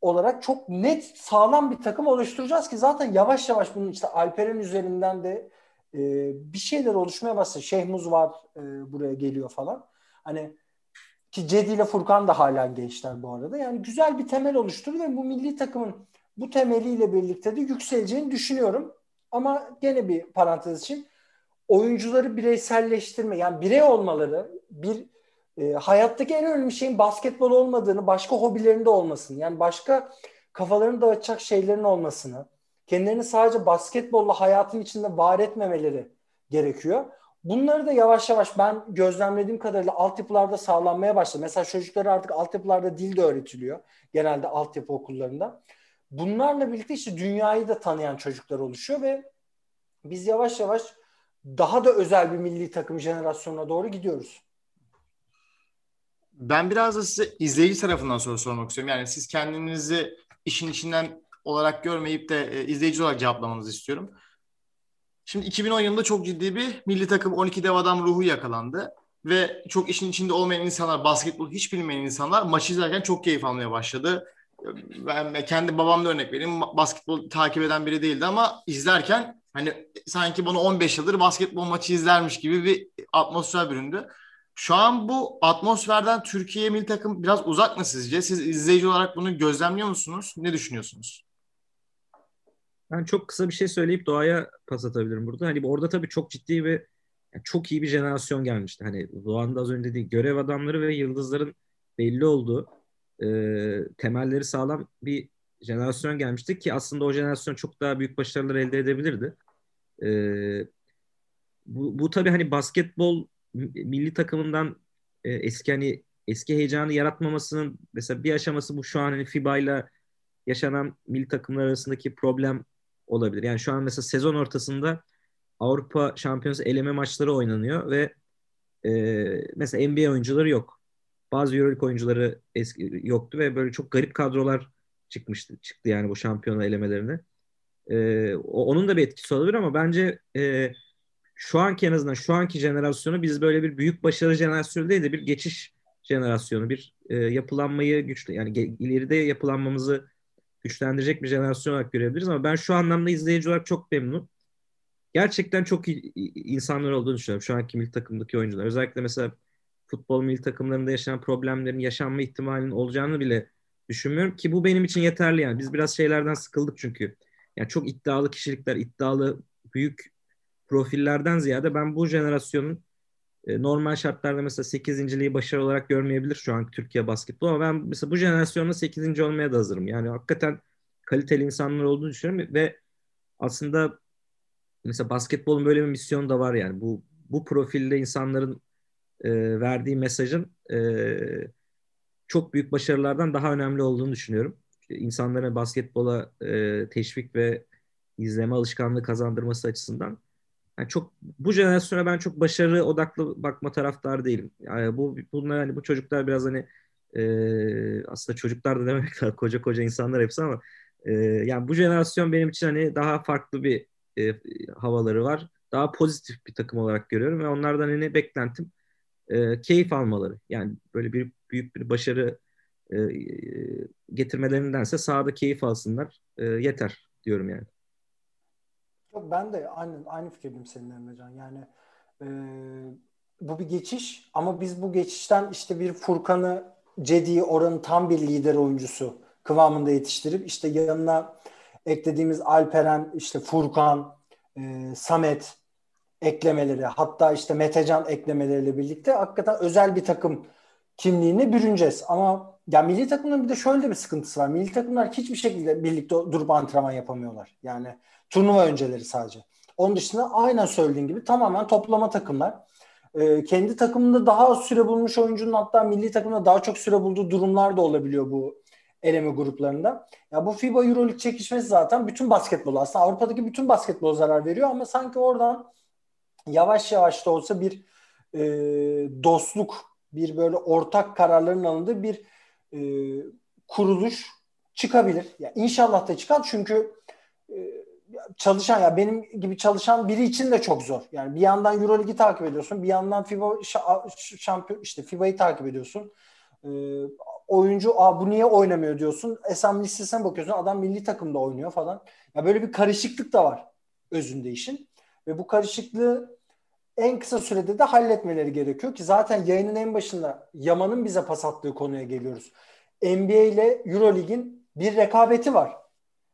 olarak 0.00 0.42
çok 0.42 0.68
net 0.68 1.04
sağlam 1.04 1.70
bir 1.70 1.82
takım 1.82 2.06
oluşturacağız 2.06 2.68
ki 2.68 2.76
zaten 2.78 3.12
yavaş 3.12 3.48
yavaş 3.48 3.74
bunun 3.74 3.90
işte 3.90 4.06
Alperen 4.08 4.58
üzerinden 4.58 5.24
de 5.24 5.50
e, 5.94 6.00
bir 6.52 6.58
şeyler 6.58 6.94
oluşmaya 6.94 7.36
başladı. 7.36 7.64
Şehmuz 7.64 8.10
var 8.10 8.30
e, 8.56 8.92
buraya 8.92 9.14
geliyor 9.14 9.48
falan. 9.48 9.86
Hani 10.24 10.56
ki 11.30 11.48
Cedi 11.48 11.72
ile 11.72 11.84
Furkan 11.84 12.28
da 12.28 12.38
hala 12.38 12.66
gençler 12.66 13.22
bu 13.22 13.32
arada. 13.32 13.56
Yani 13.56 13.82
güzel 13.82 14.18
bir 14.18 14.28
temel 14.28 14.54
oluşturdu 14.54 15.00
ve 15.00 15.16
bu 15.16 15.24
milli 15.24 15.56
takımın 15.56 15.94
bu 16.36 16.50
temeliyle 16.50 17.12
birlikte 17.12 17.56
de 17.56 17.60
yükseleceğini 17.60 18.30
düşünüyorum. 18.30 18.94
Ama 19.30 19.70
gene 19.80 20.08
bir 20.08 20.22
parantez 20.22 20.82
için 20.82 21.06
oyuncuları 21.68 22.36
bireyselleştirme 22.36 23.36
yani 23.36 23.60
birey 23.60 23.82
olmaları 23.82 24.50
bir 24.70 25.06
e, 25.56 25.72
hayattaki 25.72 26.34
en 26.34 26.44
önemli 26.44 26.72
şeyin 26.72 26.98
basketbol 26.98 27.50
olmadığını 27.50 28.06
başka 28.06 28.36
hobilerinde 28.36 28.90
olmasını 28.90 29.38
yani 29.38 29.60
başka 29.60 30.10
kafalarını 30.52 31.00
dağıtacak 31.00 31.40
şeylerin 31.40 31.84
olmasını 31.84 32.46
kendilerini 32.86 33.24
sadece 33.24 33.66
basketbolla 33.66 34.32
hayatın 34.32 34.80
içinde 34.80 35.16
var 35.16 35.38
etmemeleri 35.38 36.08
gerekiyor. 36.50 37.04
Bunları 37.44 37.86
da 37.86 37.92
yavaş 37.92 38.30
yavaş 38.30 38.58
ben 38.58 38.84
gözlemlediğim 38.88 39.58
kadarıyla 39.58 39.94
altyapılarda 39.94 40.56
sağlanmaya 40.56 41.16
başladı. 41.16 41.42
Mesela 41.42 41.64
çocuklara 41.64 42.12
artık 42.12 42.30
altyapılarda 42.30 42.98
dil 42.98 43.16
de 43.16 43.22
öğretiliyor. 43.22 43.80
Genelde 44.12 44.48
altyapı 44.48 44.92
okullarında 44.92 45.60
bunlarla 46.18 46.72
birlikte 46.72 46.94
işte 46.94 47.16
dünyayı 47.16 47.68
da 47.68 47.80
tanıyan 47.80 48.16
çocuklar 48.16 48.58
oluşuyor 48.58 49.02
ve 49.02 49.30
biz 50.04 50.26
yavaş 50.26 50.60
yavaş 50.60 50.82
daha 51.46 51.84
da 51.84 51.92
özel 51.92 52.32
bir 52.32 52.38
milli 52.38 52.70
takım 52.70 53.00
jenerasyonuna 53.00 53.68
doğru 53.68 53.88
gidiyoruz. 53.88 54.42
Ben 56.32 56.70
biraz 56.70 56.96
da 56.96 57.02
size 57.02 57.30
izleyici 57.38 57.80
tarafından 57.80 58.18
soru 58.18 58.38
sormak 58.38 58.70
istiyorum. 58.70 58.88
Yani 58.88 59.06
siz 59.06 59.26
kendinizi 59.26 60.14
işin 60.44 60.70
içinden 60.70 61.22
olarak 61.44 61.84
görmeyip 61.84 62.28
de 62.28 62.50
e, 62.52 62.66
izleyici 62.66 63.02
olarak 63.02 63.20
cevaplamanızı 63.20 63.70
istiyorum. 63.70 64.10
Şimdi 65.24 65.46
2010 65.46 65.80
yılında 65.80 66.02
çok 66.02 66.26
ciddi 66.26 66.56
bir 66.56 66.82
milli 66.86 67.06
takım 67.06 67.32
12 67.32 67.62
dev 67.62 67.74
adam 67.74 68.02
ruhu 68.06 68.22
yakalandı. 68.22 68.94
Ve 69.24 69.64
çok 69.68 69.88
işin 69.88 70.10
içinde 70.10 70.32
olmayan 70.32 70.62
insanlar, 70.62 71.04
basketbol 71.04 71.50
hiç 71.50 71.72
bilmeyen 71.72 72.00
insanlar 72.00 72.42
maçı 72.42 72.72
izlerken 72.72 73.00
çok 73.00 73.24
keyif 73.24 73.44
almaya 73.44 73.70
başladı 73.70 74.33
ben 75.06 75.44
kendi 75.44 75.78
babamla 75.78 76.08
örnek 76.08 76.32
vereyim. 76.32 76.60
Basketbol 76.60 77.30
takip 77.30 77.62
eden 77.62 77.86
biri 77.86 78.02
değildi 78.02 78.26
ama 78.26 78.62
izlerken 78.66 79.42
hani 79.52 79.88
sanki 80.06 80.46
bana 80.46 80.60
15 80.60 80.98
yıldır 80.98 81.20
basketbol 81.20 81.64
maçı 81.64 81.92
izlermiş 81.92 82.40
gibi 82.40 82.64
bir 82.64 82.88
atmosfer 83.12 83.70
büründü. 83.70 84.08
Şu 84.54 84.74
an 84.74 85.08
bu 85.08 85.38
atmosferden 85.42 86.22
Türkiye 86.22 86.70
milli 86.70 86.86
takım 86.86 87.22
biraz 87.22 87.46
uzak 87.46 87.78
mı 87.78 87.84
sizce? 87.84 88.22
Siz 88.22 88.46
izleyici 88.48 88.86
olarak 88.86 89.16
bunu 89.16 89.38
gözlemliyor 89.38 89.88
musunuz? 89.88 90.34
Ne 90.36 90.52
düşünüyorsunuz? 90.52 91.24
Ben 92.90 93.04
çok 93.04 93.28
kısa 93.28 93.48
bir 93.48 93.54
şey 93.54 93.68
söyleyip 93.68 94.06
Doğa'ya 94.06 94.50
pas 94.66 94.84
atabilirim 94.84 95.26
burada. 95.26 95.46
Hani 95.46 95.66
orada 95.66 95.88
tabii 95.88 96.08
çok 96.08 96.30
ciddi 96.30 96.64
ve 96.64 96.86
çok 97.44 97.72
iyi 97.72 97.82
bir 97.82 97.86
jenerasyon 97.86 98.44
gelmişti. 98.44 98.84
Hani 98.84 99.24
Doğan'da 99.24 99.60
az 99.60 99.70
önce 99.70 99.88
dediği 99.88 100.08
görev 100.08 100.36
adamları 100.36 100.80
ve 100.80 100.94
yıldızların 100.94 101.54
belli 101.98 102.24
olduğu 102.24 102.68
e, 103.22 103.26
temelleri 103.98 104.44
sağlam 104.44 104.88
bir 105.02 105.28
jenerasyon 105.60 106.18
gelmişti 106.18 106.58
ki 106.58 106.72
aslında 106.72 107.04
o 107.04 107.12
jenerasyon 107.12 107.54
çok 107.54 107.80
daha 107.80 107.98
büyük 107.98 108.18
başarılar 108.18 108.54
elde 108.54 108.78
edebilirdi. 108.78 109.36
E, 110.02 110.08
bu, 111.66 111.98
bu 111.98 112.10
tabii 112.10 112.30
hani 112.30 112.50
basketbol 112.50 113.26
milli 113.54 114.14
takımından 114.14 114.76
e, 115.24 115.32
eski 115.32 115.72
hani 115.72 116.02
eski 116.28 116.56
heyecanı 116.56 116.92
yaratmamasının 116.92 117.78
mesela 117.92 118.24
bir 118.24 118.32
aşaması 118.34 118.76
bu 118.76 118.84
şu 118.84 119.00
an 119.00 119.12
hani 119.12 119.24
FIBA 119.24 119.58
ile 119.58 119.86
yaşanan 120.46 120.96
milli 121.08 121.28
takımlar 121.28 121.64
arasındaki 121.64 122.14
problem 122.14 122.64
olabilir. 123.06 123.42
Yani 123.42 123.58
şu 123.60 123.72
an 123.72 123.82
mesela 123.82 124.02
sezon 124.02 124.34
ortasında 124.34 125.02
Avrupa 125.60 126.12
Şampiyonası 126.16 126.64
eleme 126.64 126.92
maçları 126.92 127.34
oynanıyor 127.34 127.90
ve 127.90 128.14
e, 128.86 128.92
mesela 129.56 129.88
NBA 129.88 130.10
oyuncuları 130.10 130.48
yok. 130.48 130.80
Bazı 131.34 131.56
EuroLeague 131.56 131.86
oyuncuları 131.86 132.40
eski, 132.54 133.00
yoktu 133.02 133.38
ve 133.38 133.56
böyle 133.56 133.72
çok 133.72 133.90
garip 133.90 134.14
kadrolar 134.14 134.68
çıkmıştı 135.08 135.56
çıktı 135.56 135.88
yani 135.88 136.08
bu 136.08 136.16
şampiyona 136.16 136.64
elemelerine. 136.64 137.20
E, 137.90 138.34
onun 138.34 138.88
da 138.88 138.96
bir 138.96 139.02
etkisi 139.02 139.34
olabilir 139.34 139.54
ama 139.54 139.74
bence 139.74 140.18
e, 140.36 140.72
şu 141.34 141.58
anki 141.58 141.86
en 141.86 141.92
azından 141.92 142.14
şu 142.14 142.34
anki 142.34 142.58
jenerasyonu 142.58 143.22
biz 143.22 143.40
böyle 143.40 143.62
bir 143.62 143.78
büyük 143.78 144.02
başarı 144.02 144.34
jenerasyonu 144.34 144.88
değil 144.88 145.02
de 145.02 145.12
bir 145.12 145.22
geçiş 145.22 145.74
jenerasyonu, 146.02 146.70
bir 146.70 146.94
e, 147.08 147.16
yapılanmayı 147.16 148.06
güçlü 148.06 148.34
yani 148.34 148.50
ileride 148.78 149.16
yapılanmamızı 149.16 150.08
güçlendirecek 150.60 151.22
bir 151.22 151.28
jenerasyon 151.28 151.74
olarak 151.74 151.92
görebiliriz 151.92 152.28
ama 152.28 152.44
ben 152.44 152.54
şu 152.56 152.74
anlamda 152.74 153.10
izleyici 153.10 153.48
olarak 153.48 153.66
çok 153.66 153.92
memnunum. 153.92 154.28
Gerçekten 155.14 155.64
çok 155.64 155.88
iyi 155.88 156.12
insanlar 156.34 156.90
olduğunu 156.90 157.16
düşünüyorum 157.16 157.42
şu 157.42 157.54
anki 157.54 157.78
milli 157.78 157.90
takımdaki 157.90 158.38
oyuncular. 158.38 158.64
Özellikle 158.64 159.00
mesela 159.00 159.32
futbol 159.96 160.22
milli 160.22 160.42
takımlarında 160.42 160.90
yaşanan 160.90 161.20
problemlerin 161.20 161.78
yaşanma 161.78 162.22
ihtimalinin 162.22 162.70
olacağını 162.70 163.20
bile 163.20 163.50
düşünmüyorum 163.88 164.36
ki 164.36 164.52
bu 164.52 164.64
benim 164.64 164.84
için 164.84 165.00
yeterli 165.00 165.40
yani. 165.40 165.58
Biz 165.58 165.72
biraz 165.72 165.96
şeylerden 165.96 166.34
sıkıldık 166.34 166.78
çünkü. 166.78 167.16
Yani 167.56 167.68
çok 167.68 167.88
iddialı 167.88 168.30
kişilikler, 168.30 168.76
iddialı 168.76 169.42
büyük 169.74 170.12
profillerden 170.68 171.38
ziyade 171.38 171.74
ben 171.74 171.96
bu 171.96 172.06
jenerasyonun 172.06 172.84
e, 173.46 173.62
normal 173.62 173.96
şartlarda 173.96 174.42
mesela 174.42 174.64
8. 174.64 175.34
başarı 175.34 175.64
olarak 175.64 175.88
görmeyebilir 175.88 176.34
şu 176.34 176.54
an 176.54 176.70
Türkiye 176.70 177.06
basketbol 177.06 177.48
ama 177.48 177.60
ben 177.60 177.74
mesela 177.74 178.10
bu 178.10 178.16
jenerasyonda 178.16 178.74
8. 178.74 179.20
olmaya 179.20 179.52
da 179.52 179.58
hazırım. 179.58 179.86
Yani 179.88 180.08
hakikaten 180.08 180.60
kaliteli 181.06 181.44
insanlar 181.44 181.84
olduğunu 181.84 182.10
düşünüyorum 182.10 182.54
ve 182.54 182.80
aslında 183.38 183.98
mesela 184.84 185.10
basketbolun 185.10 185.64
böyle 185.64 185.82
bir 185.82 185.86
misyonu 185.88 186.28
da 186.28 186.38
var 186.38 186.54
yani 186.54 186.80
bu 186.80 187.02
bu 187.30 187.44
profilde 187.44 187.98
insanların 187.98 188.62
e, 189.20 189.60
verdiği 189.60 189.96
mesajın 189.96 190.50
e, 190.72 190.78
çok 192.28 192.54
büyük 192.54 192.72
başarılardan 192.72 193.34
daha 193.34 193.52
önemli 193.52 193.82
olduğunu 193.82 194.12
düşünüyorum. 194.12 194.56
İşte 194.80 194.96
insanlara 194.96 195.54
basketbola 195.54 196.30
e, 196.40 196.88
teşvik 196.88 197.34
ve 197.36 197.64
izleme 198.18 198.54
alışkanlığı 198.54 199.02
kazandırması 199.02 199.68
açısından. 199.68 200.18
Yani 200.78 200.88
çok 200.88 201.12
bu 201.22 201.52
jenerasyona 201.52 202.06
ben 202.06 202.18
çok 202.18 202.40
başarı 202.40 202.84
odaklı 202.84 203.42
bakma 203.42 203.72
taraftarı 203.72 204.24
değilim. 204.24 204.50
Yani 204.60 204.96
bu 204.96 205.16
bunlar 205.32 205.58
hani 205.58 205.76
bu 205.76 205.82
çocuklar 205.82 206.26
biraz 206.26 206.44
hani 206.44 206.66
e, 207.16 208.04
aslında 208.06 208.36
çocuklar 208.36 208.80
da 208.80 208.86
demek 208.86 209.14
ki 209.14 209.26
koca 209.36 209.62
koca 209.62 209.82
insanlar 209.82 210.22
hepsi 210.22 210.42
ama 210.42 210.60
e, 211.04 211.12
yani 211.46 211.68
bu 211.68 211.74
jenerasyon 211.74 212.32
benim 212.32 212.48
için 212.48 212.66
hani 212.66 212.94
daha 212.94 213.22
farklı 213.22 213.62
bir 213.62 213.86
e, 214.18 214.34
havaları 214.76 215.24
var. 215.24 215.48
Daha 215.72 215.92
pozitif 215.92 216.46
bir 216.46 216.54
takım 216.54 216.78
olarak 216.78 217.08
görüyorum 217.08 217.40
ve 217.40 217.48
onlardan 217.48 217.88
hani 217.88 218.14
beklentim 218.14 218.72
e, 219.28 219.60
keyif 219.60 219.92
almaları. 219.92 220.38
Yani 220.48 220.72
böyle 220.94 221.12
bir 221.12 221.32
büyük 221.50 221.76
bir 221.76 221.90
başarı 221.90 222.38
e, 222.92 222.96
getirmelerindense 224.14 224.98
sahada 224.98 225.34
keyif 225.34 225.64
alsınlar 225.64 226.20
e, 226.36 226.44
yeter 226.44 227.08
diyorum 227.24 227.48
yani. 227.48 227.66
Yok 229.14 229.30
ben 229.30 229.52
de 229.52 229.68
aynı 229.68 229.96
aynı 230.06 230.30
fikirdeyim 230.30 230.66
seninle 230.66 230.94
Emrecan. 230.94 231.30
Yani 231.30 231.66
e, 232.22 232.26
bu 233.40 233.58
bir 233.58 233.68
geçiş 233.68 234.30
ama 234.34 234.60
biz 234.60 234.82
bu 234.82 234.92
geçişten 234.92 235.50
işte 235.50 235.80
bir 235.80 235.92
Furkan'ı 235.92 236.64
Cedi'yi 237.02 237.42
oranın 237.42 237.78
tam 237.78 238.10
bir 238.10 238.18
lider 238.18 238.54
oyuncusu 238.54 239.18
kıvamında 239.42 239.90
yetiştirip 239.90 240.46
işte 240.46 240.68
yanına 240.68 241.36
eklediğimiz 241.86 242.40
Alperen, 242.40 243.12
işte 243.14 243.40
Furkan, 243.40 244.16
e, 244.56 244.92
Samet 244.96 245.56
eklemeleri 246.24 246.84
hatta 246.84 247.32
işte 247.32 247.54
Metecan 247.54 248.04
eklemeleriyle 248.08 248.76
birlikte 248.78 249.12
hakikaten 249.12 249.56
özel 249.60 249.96
bir 249.96 250.04
takım 250.04 250.46
kimliğini 250.96 251.52
bürüneceğiz. 251.52 252.04
Ama 252.08 252.54
ya 252.68 252.82
milli 252.82 253.08
takımların 253.08 253.44
bir 253.44 253.48
de 253.48 253.56
şöyle 253.56 253.90
bir 253.90 253.94
sıkıntısı 253.94 254.40
var. 254.40 254.48
Milli 254.48 254.72
takımlar 254.72 255.12
hiçbir 255.12 255.36
şekilde 255.36 255.84
birlikte 255.84 256.14
durup 256.14 256.50
antrenman 256.50 256.92
yapamıyorlar. 256.92 257.56
Yani 257.62 257.88
turnuva 258.30 258.64
önceleri 258.64 259.04
sadece. 259.04 259.44
Onun 259.76 259.96
dışında 259.96 260.30
aynen 260.32 260.66
söylediğin 260.66 261.08
gibi 261.08 261.24
tamamen 261.24 261.66
toplama 261.66 262.10
takımlar. 262.10 262.54
Ee, 263.14 263.44
kendi 263.44 263.76
takımında 263.76 264.26
daha 264.26 264.48
az 264.48 264.60
süre 264.60 264.86
bulmuş 264.86 265.18
oyuncunun 265.18 265.52
hatta 265.52 265.84
milli 265.84 266.10
takımda 266.10 266.44
daha 266.44 266.62
çok 266.62 266.78
süre 266.78 267.00
bulduğu 267.00 267.30
durumlar 267.30 267.76
da 267.76 267.82
olabiliyor 267.82 268.30
bu 268.30 268.54
eleme 269.02 269.30
gruplarında. 269.30 270.06
Ya 270.32 270.46
bu 270.46 270.52
FIBA 270.52 270.84
Euroleague 270.84 271.18
çekişmesi 271.18 271.66
zaten 271.66 272.06
bütün 272.06 272.30
basketbol 272.30 272.76
aslında 272.76 273.04
Avrupa'daki 273.04 273.46
bütün 273.46 273.68
basketbol 273.68 274.14
zarar 274.14 274.44
veriyor 274.44 274.70
ama 274.70 274.86
sanki 274.86 275.18
oradan 275.18 275.66
yavaş 276.46 276.92
yavaş 276.92 277.26
da 277.26 277.30
olsa 277.30 277.60
bir 277.60 277.84
e, 278.34 278.42
dostluk, 279.24 279.96
bir 280.12 280.36
böyle 280.36 280.56
ortak 280.56 281.16
kararların 281.16 281.64
alındığı 281.64 282.02
bir 282.02 282.22
e, 282.72 282.80
kuruluş 283.68 284.26
çıkabilir. 284.74 285.26
Ya 285.38 285.52
inşallah 285.54 286.08
da 286.08 286.16
çıkar 286.16 286.42
çünkü 286.42 286.94
e, 287.50 287.84
çalışan 288.36 288.80
ya 288.80 288.96
benim 288.96 289.22
gibi 289.40 289.56
çalışan 289.56 290.08
biri 290.08 290.24
için 290.24 290.52
de 290.52 290.62
çok 290.62 290.82
zor. 290.82 291.02
Yani 291.12 291.34
bir 291.34 291.40
yandan 291.40 291.82
EuroLeague'i 291.82 292.16
takip 292.16 292.46
ediyorsun, 292.46 292.82
bir 292.82 292.88
yandan 292.88 293.24
FIBA 293.24 293.58
şampiyon 294.38 294.80
işte 294.80 295.02
FIBA'yı 295.02 295.36
takip 295.36 295.66
ediyorsun. 295.66 296.12
Ee, 296.64 296.68
oyuncu 297.48 298.00
Aa, 298.00 298.20
bu 298.20 298.30
niye 298.30 298.44
oynamıyor 298.44 298.98
diyorsun. 298.98 299.38
Esam 299.50 299.84
listesine 299.84 300.24
bakıyorsun 300.24 300.52
adam 300.52 300.78
milli 300.78 301.04
takımda 301.04 301.38
oynuyor 301.38 301.70
falan. 301.70 302.02
Ya 302.34 302.44
böyle 302.44 302.62
bir 302.62 302.72
karışıklık 302.72 303.32
da 303.32 303.44
var 303.44 303.66
özünde 304.10 304.50
işin. 304.50 304.88
Ve 305.26 305.38
bu 305.38 305.46
karışıklığı 305.46 306.33
en 306.96 307.18
kısa 307.18 307.38
sürede 307.38 307.78
de 307.78 307.84
halletmeleri 307.84 308.52
gerekiyor 308.52 308.94
ki 308.94 309.04
zaten 309.04 309.44
yayının 309.44 309.74
en 309.74 309.94
başında 309.94 310.50
Yaman'ın 310.54 311.04
bize 311.04 311.24
pas 311.24 311.44
attığı 311.44 311.74
konuya 311.74 312.02
geliyoruz. 312.02 312.52
NBA 313.02 313.42
ile 313.42 313.82
Eurolig'in 313.84 314.66
bir 314.76 314.96
rekabeti 314.96 315.54
var. 315.54 315.76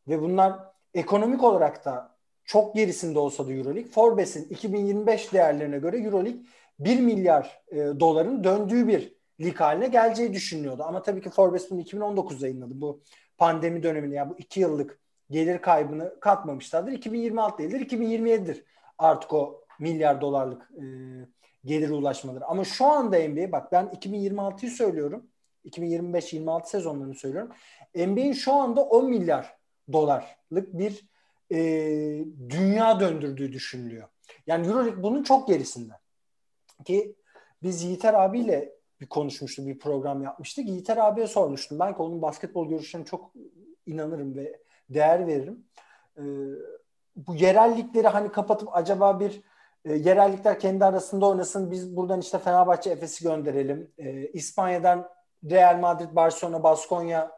Ve 0.09 0.23
bunlar 0.23 0.59
ekonomik 0.94 1.44
olarak 1.44 1.85
da 1.85 2.16
çok 2.44 2.75
gerisinde 2.75 3.18
olsa 3.18 3.46
da 3.46 3.53
Euroleague, 3.53 3.90
Forbes'in 3.90 4.49
2025 4.49 5.33
değerlerine 5.33 5.79
göre 5.79 5.99
Euroleague 5.99 6.40
1 6.79 7.01
milyar 7.01 7.62
e, 7.68 7.77
doların 7.77 8.44
döndüğü 8.44 8.88
bir 8.88 9.14
lig 9.40 9.57
haline 9.57 9.87
geleceği 9.87 10.33
düşünülüyordu. 10.33 10.83
Ama 10.83 11.03
tabii 11.03 11.23
ki 11.23 11.31
Forbes 11.31 11.70
bunu 11.70 11.81
2019'da 11.81 12.46
yayınladı. 12.46 12.81
Bu 12.81 13.03
pandemi 13.38 13.83
döneminde 13.83 14.14
yani 14.14 14.31
bu 14.31 14.35
iki 14.38 14.61
yıllık 14.61 15.01
gelir 15.31 15.59
kaybını 15.59 16.20
katmamışlardır. 16.20 16.92
2026 16.92 17.59
değildir, 17.59 17.81
2027'dir 17.81 18.64
artık 18.99 19.33
o 19.33 19.60
milyar 19.81 20.21
dolarlık 20.21 20.71
e, 20.77 20.85
gelire 21.64 21.93
ulaşmaları. 21.93 22.47
Ama 22.47 22.64
şu 22.64 22.87
anda 22.87 23.29
NBA 23.29 23.53
bak 23.53 23.73
ben 23.73 23.85
2026'yı 23.85 24.71
söylüyorum. 24.71 25.27
2025-26 25.64 26.66
sezonlarını 26.66 27.14
söylüyorum. 27.14 27.53
NBA'in 27.95 28.33
şu 28.33 28.53
anda 28.53 28.83
10 28.83 29.11
milyar 29.11 29.57
dolarlık 29.93 30.79
bir 30.79 31.09
e, 31.53 31.59
dünya 32.49 33.01
döndürdüğü 33.01 33.53
düşünülüyor. 33.53 34.09
Yani 34.47 34.66
Euroleague 34.66 35.03
bunun 35.03 35.23
çok 35.23 35.49
gerisinde. 35.49 35.93
Ki 36.85 37.14
biz 37.62 37.83
Yiğiter 37.83 38.14
abiyle 38.14 38.73
bir 39.01 39.07
konuşmuştuk, 39.07 39.66
bir 39.66 39.79
program 39.79 40.23
yapmıştık. 40.23 40.69
Yiğiter 40.69 40.97
abiye 40.97 41.27
sormuştum. 41.27 41.79
Ben 41.79 41.93
onun 41.93 42.23
basketbol 42.23 42.69
görüşlerine 42.69 43.07
çok 43.07 43.33
inanırım 43.87 44.37
ve 44.37 44.61
değer 44.90 45.27
veririm. 45.27 45.64
Ee, 46.19 46.23
bu 47.16 47.35
yerellikleri 47.35 48.09
hani 48.09 48.33
kapatıp 48.33 48.69
acaba 48.73 49.21
bir 49.21 49.40
e, 49.85 49.95
yerellikler 49.95 50.61
kendi 50.61 50.85
arasında 50.85 51.29
oynasın. 51.29 51.71
Biz 51.71 51.97
buradan 51.97 52.21
işte 52.21 52.38
Fenerbahçe 52.38 52.90
Efes'i 52.90 53.25
gönderelim. 53.25 53.93
E, 53.99 54.29
İspanya'dan 54.29 55.09
Real 55.51 55.79
Madrid, 55.79 56.16
Barcelona, 56.16 56.62
Baskonya 56.62 57.31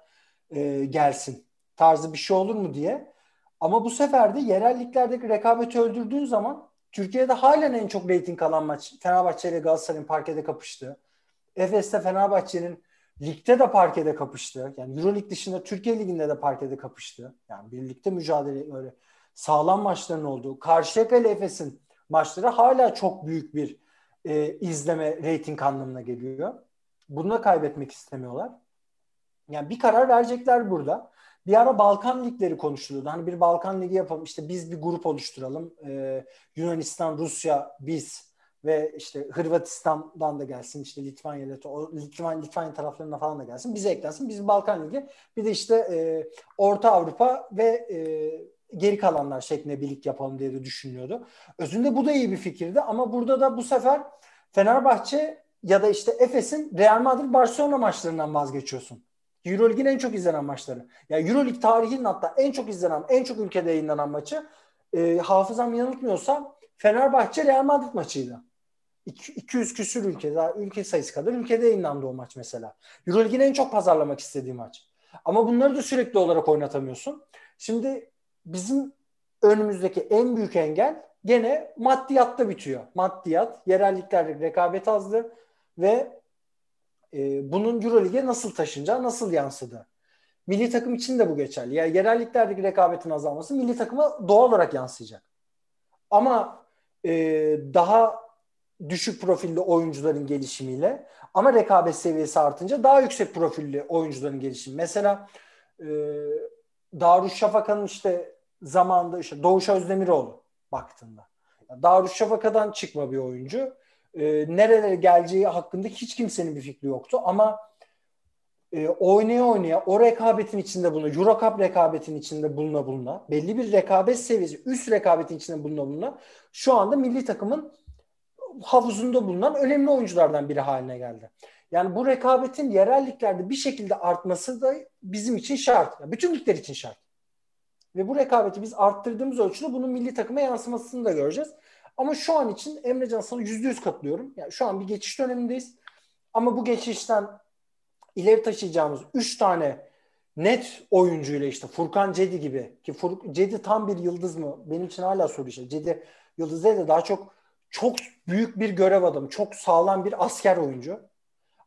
e, 0.51 0.85
gelsin 0.85 1.47
tarzı 1.77 2.13
bir 2.13 2.19
şey 2.19 2.37
olur 2.37 2.55
mu 2.55 2.75
diye. 2.75 3.13
Ama 3.61 3.85
bu 3.85 3.91
sefer 3.91 4.35
de 4.37 4.41
yerelliklerdeki 4.41 5.29
rekabeti 5.29 5.81
öldürdüğün 5.81 6.25
zaman 6.25 6.69
Türkiye'de 6.93 7.33
halen 7.33 7.73
en 7.73 7.89
çok 7.89 8.09
reyting 8.09 8.43
alan 8.43 8.65
maç 8.65 8.95
Fenerbahçe 9.01 9.49
ile 9.49 9.59
Galatasaray'ın 9.59 10.05
parkede 10.05 10.45
kapıştığı. 10.45 11.01
Efes'te 11.57 12.01
Fenerbahçe'nin 12.01 12.85
ligde 13.21 13.59
de 13.59 13.71
parkede 13.71 14.15
kapıştı. 14.15 14.75
Yani 14.77 14.99
Euroleague 14.99 15.31
dışında 15.31 15.63
Türkiye 15.63 15.99
Ligi'nde 15.99 16.29
de 16.29 16.41
parkede 16.41 16.77
kapıştı. 16.77 17.35
Yani 17.49 17.73
birlikte 17.73 18.11
mücadele 18.11 18.77
öyle 18.77 18.95
sağlam 19.35 19.83
maçların 19.83 20.25
olduğu. 20.25 20.59
Karşıyaka 20.59 21.17
ile 21.17 21.29
Efes'in 21.29 21.81
maçları 22.13 22.47
hala 22.47 22.95
çok 22.95 23.27
büyük 23.27 23.55
bir 23.55 23.77
e, 24.25 24.59
izleme 24.59 25.17
reyting 25.17 25.63
anlamına 25.63 26.01
geliyor. 26.01 26.55
Bunu 27.09 27.31
da 27.31 27.41
kaybetmek 27.41 27.93
istemiyorlar. 27.93 28.53
Yani 29.49 29.71
bir 29.71 29.79
karar 29.79 30.09
verecekler 30.09 30.71
burada. 30.71 31.11
Bir 31.47 31.61
ara 31.61 31.79
Balkan 31.79 32.25
ligleri 32.25 32.57
konuşuluyordu. 32.57 33.11
Hani 33.11 33.27
bir 33.27 33.41
Balkan 33.41 33.83
ligi 33.83 33.95
yapalım. 33.95 34.25
İşte 34.25 34.49
biz 34.49 34.73
bir 34.73 34.83
grup 34.83 35.07
oluşturalım. 35.07 35.75
Ee, 35.87 36.25
Yunanistan, 36.57 37.19
Rusya, 37.19 37.77
biz 37.81 38.33
ve 38.65 38.93
işte 38.97 39.29
Hırvatistan'dan 39.33 40.41
da 40.41 40.45
gelsin. 40.45 40.83
işte 40.83 41.05
Litvanya, 41.05 41.59
Litvanya, 41.95 42.41
Litvanya 42.41 42.75
taraflarına 42.75 43.19
falan 43.19 43.39
da 43.39 43.45
gelsin. 43.45 43.75
Bize 43.75 43.91
eklensin. 43.91 44.29
Biz 44.29 44.49
Balkan 44.49 44.87
Ligi. 44.87 45.07
Bir 45.37 45.45
de 45.45 45.51
işte 45.51 45.77
e, 45.77 46.29
Orta 46.59 46.91
Avrupa 46.91 47.49
ve 47.53 47.65
e, 47.65 47.99
geri 48.77 48.99
kalanlar 48.99 49.41
şeklinde 49.41 49.81
bir 49.81 49.91
lig 49.91 50.07
yapalım 50.07 50.39
diye 50.39 50.53
de 50.53 50.65
düşünüyordu. 50.65 51.27
Özünde 51.59 51.97
bu 51.97 52.07
da 52.07 52.13
iyi 52.13 52.31
bir 52.31 52.37
fikirdi 52.37 52.81
ama 52.81 53.13
burada 53.13 53.41
da 53.41 53.57
bu 53.57 53.63
sefer 53.63 54.01
Fenerbahçe 54.53 55.43
ya 55.63 55.83
da 55.83 55.89
işte 55.89 56.13
Efes'in 56.19 56.79
Real 56.79 57.03
Madrid 57.03 57.33
Barcelona 57.33 57.79
maçlarından 57.79 58.35
vazgeçiyorsun. 58.35 59.05
Euroleague'in 59.45 59.87
en 59.87 59.99
çok 59.99 60.15
izlenen 60.15 60.45
maçları. 60.45 60.79
Ya 60.79 61.19
yani 61.19 61.31
Euroleague 61.31 61.61
tarihinin 61.61 62.05
hatta 62.05 62.35
en 62.37 62.53
çok 62.53 62.69
izlenen, 62.69 63.05
en 63.09 63.25
çok 63.25 63.39
ülkede 63.39 63.71
yayınlanan 63.71 64.11
maçı 64.11 64.47
e, 64.97 65.19
hafızam 65.19 65.75
yanıltmıyorsam 65.75 66.55
Fenerbahçe 66.77 67.45
Real 67.45 67.65
Madrid 67.65 67.95
maçıydı. 67.95 68.45
200 69.07 69.75
küsür 69.75 70.05
ülke, 70.05 70.35
daha 70.35 70.53
ülke 70.53 70.85
sayısı 70.85 71.15
kadar 71.15 71.33
ülkede 71.33 71.67
yayınlandı 71.67 72.07
o 72.07 72.13
maç 72.13 72.37
mesela. 72.37 72.77
Euroleague'in 73.07 73.41
en 73.41 73.53
çok 73.53 73.73
pazarlamak 73.73 74.21
istediği 74.21 74.55
maç. 74.55 74.89
Ama 75.25 75.47
bunları 75.47 75.77
da 75.77 75.83
sürekli 75.83 76.19
olarak 76.19 76.49
oynatamıyorsun. 76.49 77.23
Şimdi 77.59 78.12
bizim 78.47 78.93
önümüzdeki 79.43 80.01
en 80.01 80.37
büyük 80.37 80.57
engel 80.57 81.03
gene 81.25 81.75
maddiyatta 81.77 82.49
bitiyor. 82.49 82.83
Maddiyat, 82.95 83.67
yerelliklerdeki 83.67 84.41
rekabet 84.41 84.89
azdı 84.89 85.35
ve 85.79 86.21
e, 87.15 87.53
bunun 87.53 87.83
Euroleague'e 87.83 88.27
nasıl 88.27 88.55
taşınacağı, 88.55 89.03
nasıl 89.03 89.33
yansıdı. 89.33 89.87
Milli 90.47 90.71
takım 90.71 90.95
için 90.95 91.19
de 91.19 91.31
bu 91.31 91.37
geçerli. 91.37 91.75
Yani 91.75 91.97
yerelliklerdeki 91.97 92.63
rekabetin 92.63 93.11
azalması 93.11 93.55
milli 93.55 93.77
takıma 93.77 94.29
doğal 94.29 94.49
olarak 94.49 94.75
yansıyacak. 94.75 95.23
Ama 96.11 96.65
e, 97.05 97.11
daha 97.75 98.23
düşük 98.89 99.21
profilli 99.21 99.61
oyuncuların 99.61 100.27
gelişimiyle 100.27 101.07
ama 101.35 101.55
rekabet 101.55 101.95
seviyesi 101.95 102.41
artınca 102.41 102.83
daha 102.83 103.01
yüksek 103.01 103.35
profilli 103.35 103.83
oyuncuların 103.83 104.41
gelişimi. 104.41 104.77
Mesela 104.77 105.29
e, 105.81 105.87
Darüşşafaka'nın 107.01 107.85
işte 107.85 108.35
zamanında 108.63 109.19
işte 109.19 109.43
Doğuş 109.43 109.69
Özdemiroğlu 109.69 110.43
baktığında. 110.73 111.29
Darüşşafaka'dan 111.83 112.73
çıkma 112.73 113.13
bir 113.13 113.19
oyuncu. 113.19 113.75
E, 114.15 114.23
nerelere 114.57 114.95
geleceği 114.95 115.47
hakkında 115.47 115.89
hiç 115.89 116.17
kimsenin 116.17 116.57
bir 116.57 116.61
fikri 116.61 116.89
yoktu 116.89 117.21
ama 117.25 117.59
e, 118.73 118.89
oynaya 118.89 119.45
oynaya 119.45 119.83
o 119.87 120.01
rekabetin 120.01 120.59
içinde 120.59 120.93
buluna, 120.93 121.09
Euro 121.09 121.41
Cup 121.41 121.61
rekabetin 121.61 122.17
içinde 122.17 122.57
buluna 122.57 122.87
buluna, 122.87 123.25
belli 123.31 123.59
bir 123.59 123.73
rekabet 123.73 124.19
seviyesi, 124.19 124.63
üst 124.67 124.91
rekabetin 124.91 125.37
içinde 125.37 125.65
buluna 125.65 125.87
buluna 125.87 126.19
şu 126.53 126.75
anda 126.75 126.97
milli 126.97 127.25
takımın 127.25 127.73
havuzunda 128.63 129.27
bulunan 129.27 129.55
önemli 129.55 129.91
oyunculardan 129.91 130.49
biri 130.49 130.61
haline 130.61 130.99
geldi. 130.99 131.31
Yani 131.73 131.95
bu 131.95 132.07
rekabetin 132.07 132.71
yerelliklerde 132.71 133.49
bir 133.49 133.55
şekilde 133.55 133.95
artması 133.95 134.61
da 134.61 134.75
bizim 135.03 135.37
için 135.37 135.57
şart. 135.57 136.01
Yani 136.01 136.13
bütün 136.13 136.35
ligler 136.35 136.55
için 136.55 136.75
şart. 136.75 136.99
Ve 137.97 138.09
bu 138.09 138.17
rekabeti 138.17 138.63
biz 138.63 138.75
arttırdığımız 138.75 139.39
ölçüde 139.39 139.73
bunun 139.73 139.91
milli 139.91 140.15
takıma 140.15 140.41
yansımasını 140.41 141.05
da 141.05 141.13
göreceğiz. 141.13 141.51
Ama 141.97 142.15
şu 142.15 142.39
an 142.39 142.49
için 142.49 142.81
Emrecan 142.85 143.21
sana 143.21 143.41
yüzde 143.41 143.69
yüz 143.69 143.81
katılıyorum. 143.81 144.35
Yani 144.37 144.53
şu 144.53 144.67
an 144.67 144.81
bir 144.81 144.85
geçiş 144.85 145.19
dönemindeyiz. 145.19 145.75
Ama 146.35 146.57
bu 146.57 146.65
geçişten 146.65 147.29
ileri 148.17 148.43
taşıyacağımız 148.43 149.01
üç 149.15 149.39
tane 149.39 149.89
net 150.37 150.83
oyuncuyla 150.91 151.47
işte 151.47 151.67
Furkan 151.67 152.13
Cedi 152.13 152.41
gibi 152.41 152.77
ki 152.85 152.93
Fur 152.93 153.33
Cedi 153.33 153.63
tam 153.63 153.89
bir 153.89 153.99
yıldız 153.99 154.37
mı? 154.37 154.59
Benim 154.67 154.87
için 154.87 155.03
hala 155.03 155.29
soru 155.29 155.49
işareti. 155.49 155.71
Cedi 155.71 156.05
yıldız 156.39 156.65
değil 156.65 156.77
de 156.77 156.89
daha 156.89 157.01
çok 157.05 157.35
çok 157.71 157.97
büyük 158.29 158.59
bir 158.59 158.71
görev 158.71 159.03
adamı, 159.03 159.29
çok 159.29 159.55
sağlam 159.55 160.05
bir 160.05 160.25
asker 160.25 160.57
oyuncu. 160.57 161.12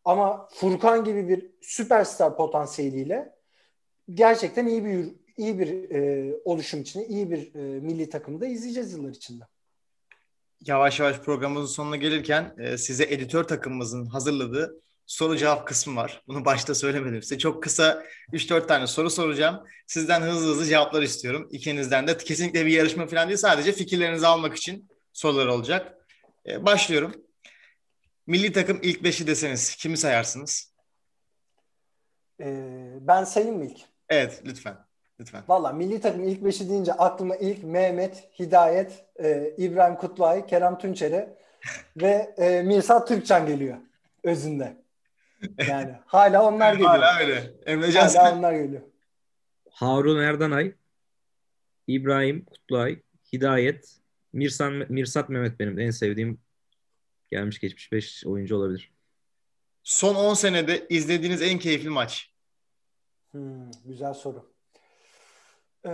Ama 0.06 0.48
Furkan 0.54 1.04
gibi 1.04 1.30
bir 1.30 1.52
süperstar 1.62 2.38
potansiyeliyle 2.38 3.36
gerçekten 4.13 4.68
iyi 4.68 4.86
bir 4.86 5.15
iyi 5.38 5.60
bir 5.60 5.91
e, 5.91 6.34
oluşum 6.46 6.82
içinde, 6.82 7.08
iyi 7.08 7.32
bir 7.32 7.56
e, 7.56 7.60
milli 7.60 8.10
takımda 8.10 8.46
izleyeceğiz 8.46 8.94
yıllar 8.94 9.10
içinde. 9.10 9.44
Yavaş 10.65 11.00
yavaş 11.00 11.20
programımızın 11.20 11.74
sonuna 11.74 11.96
gelirken 11.96 12.56
e, 12.58 12.78
size 12.78 13.04
editör 13.04 13.44
takımımızın 13.44 14.06
hazırladığı 14.06 14.82
soru 15.06 15.38
cevap 15.38 15.68
kısmı 15.68 15.96
var. 15.96 16.24
Bunu 16.28 16.46
başta 16.46 16.76
söylemedim 16.76 17.22
size. 17.22 17.38
Çok 17.38 17.63
kısa 17.63 18.04
3-4 18.34 18.68
tane 18.68 18.88
soru 18.88 19.10
soracağım. 19.10 19.63
Sizden 19.88 20.22
hızlı 20.22 20.52
hızlı 20.52 20.65
cevaplar 20.65 21.02
istiyorum. 21.02 21.48
İkinizden 21.52 22.08
de 22.08 22.18
kesinlikle 22.18 22.65
bir 22.65 22.72
yarışma 22.72 23.08
falan 23.08 23.28
değil. 23.28 23.38
Sadece 23.38 23.72
fikirlerinizi 23.72 24.28
almak 24.28 24.56
için 24.56 24.89
sorular 25.13 25.48
olacak. 25.48 25.98
Ee, 26.48 26.65
başlıyorum. 26.65 27.25
Milli 28.28 28.52
takım 28.52 28.80
ilk 28.82 29.04
beşi 29.04 29.28
deseniz 29.28 29.76
kimi 29.76 29.98
sayarsınız? 29.98 30.74
Ee, 32.42 32.94
ben 33.02 33.24
sayayım 33.24 33.58
mı 33.58 33.66
ilk? 33.66 33.80
Evet 34.10 34.42
lütfen. 34.46 34.78
Lütfen. 35.20 35.44
Valla 35.48 35.72
milli 35.72 36.02
takım 36.02 36.24
ilk 36.24 36.44
beşi 36.44 36.70
deyince 36.70 36.94
aklıma 36.94 37.36
ilk 37.36 37.64
Mehmet, 37.64 38.30
Hidayet, 38.40 39.06
e, 39.20 39.54
İbrahim 39.58 39.96
Kutluay, 39.96 40.46
Kerem 40.46 40.78
Tunçeri 40.78 41.30
ve 41.98 42.34
e, 42.38 42.62
Mirsa 42.62 43.06
Türkçen 43.06 43.46
geliyor 43.46 43.78
özünde. 44.24 44.78
Yani 45.68 45.96
hala 46.06 46.44
onlar 46.44 46.74
geliyor. 46.74 46.90
Hala 46.90 47.20
öyle. 47.20 47.54
Emrecan 47.66 48.00
hala 48.02 48.10
sen... 48.10 48.38
onlar 48.38 48.54
geliyor. 48.54 48.82
Harun 49.70 50.20
Erdanay, 50.20 50.74
İbrahim 51.88 52.46
Kutluay, 52.46 53.02
Hidayet, 53.34 53.96
Mirsan, 54.34 54.86
Mirsat 54.90 55.30
Mehmet 55.30 55.60
benim 55.60 55.80
en 55.80 55.92
sevdiğim 55.92 56.45
gelmiş 57.36 57.60
geçmiş 57.60 57.91
5 57.91 58.26
oyuncu 58.26 58.58
olabilir. 58.58 58.91
Son 59.84 60.15
10 60.15 60.34
senede 60.34 60.88
izlediğiniz 60.89 61.41
en 61.41 61.60
keyifli 61.60 61.89
maç? 61.89 62.30
Hmm, 63.32 63.71
güzel 63.86 64.13
soru. 64.13 64.52
Ee, 65.86 65.91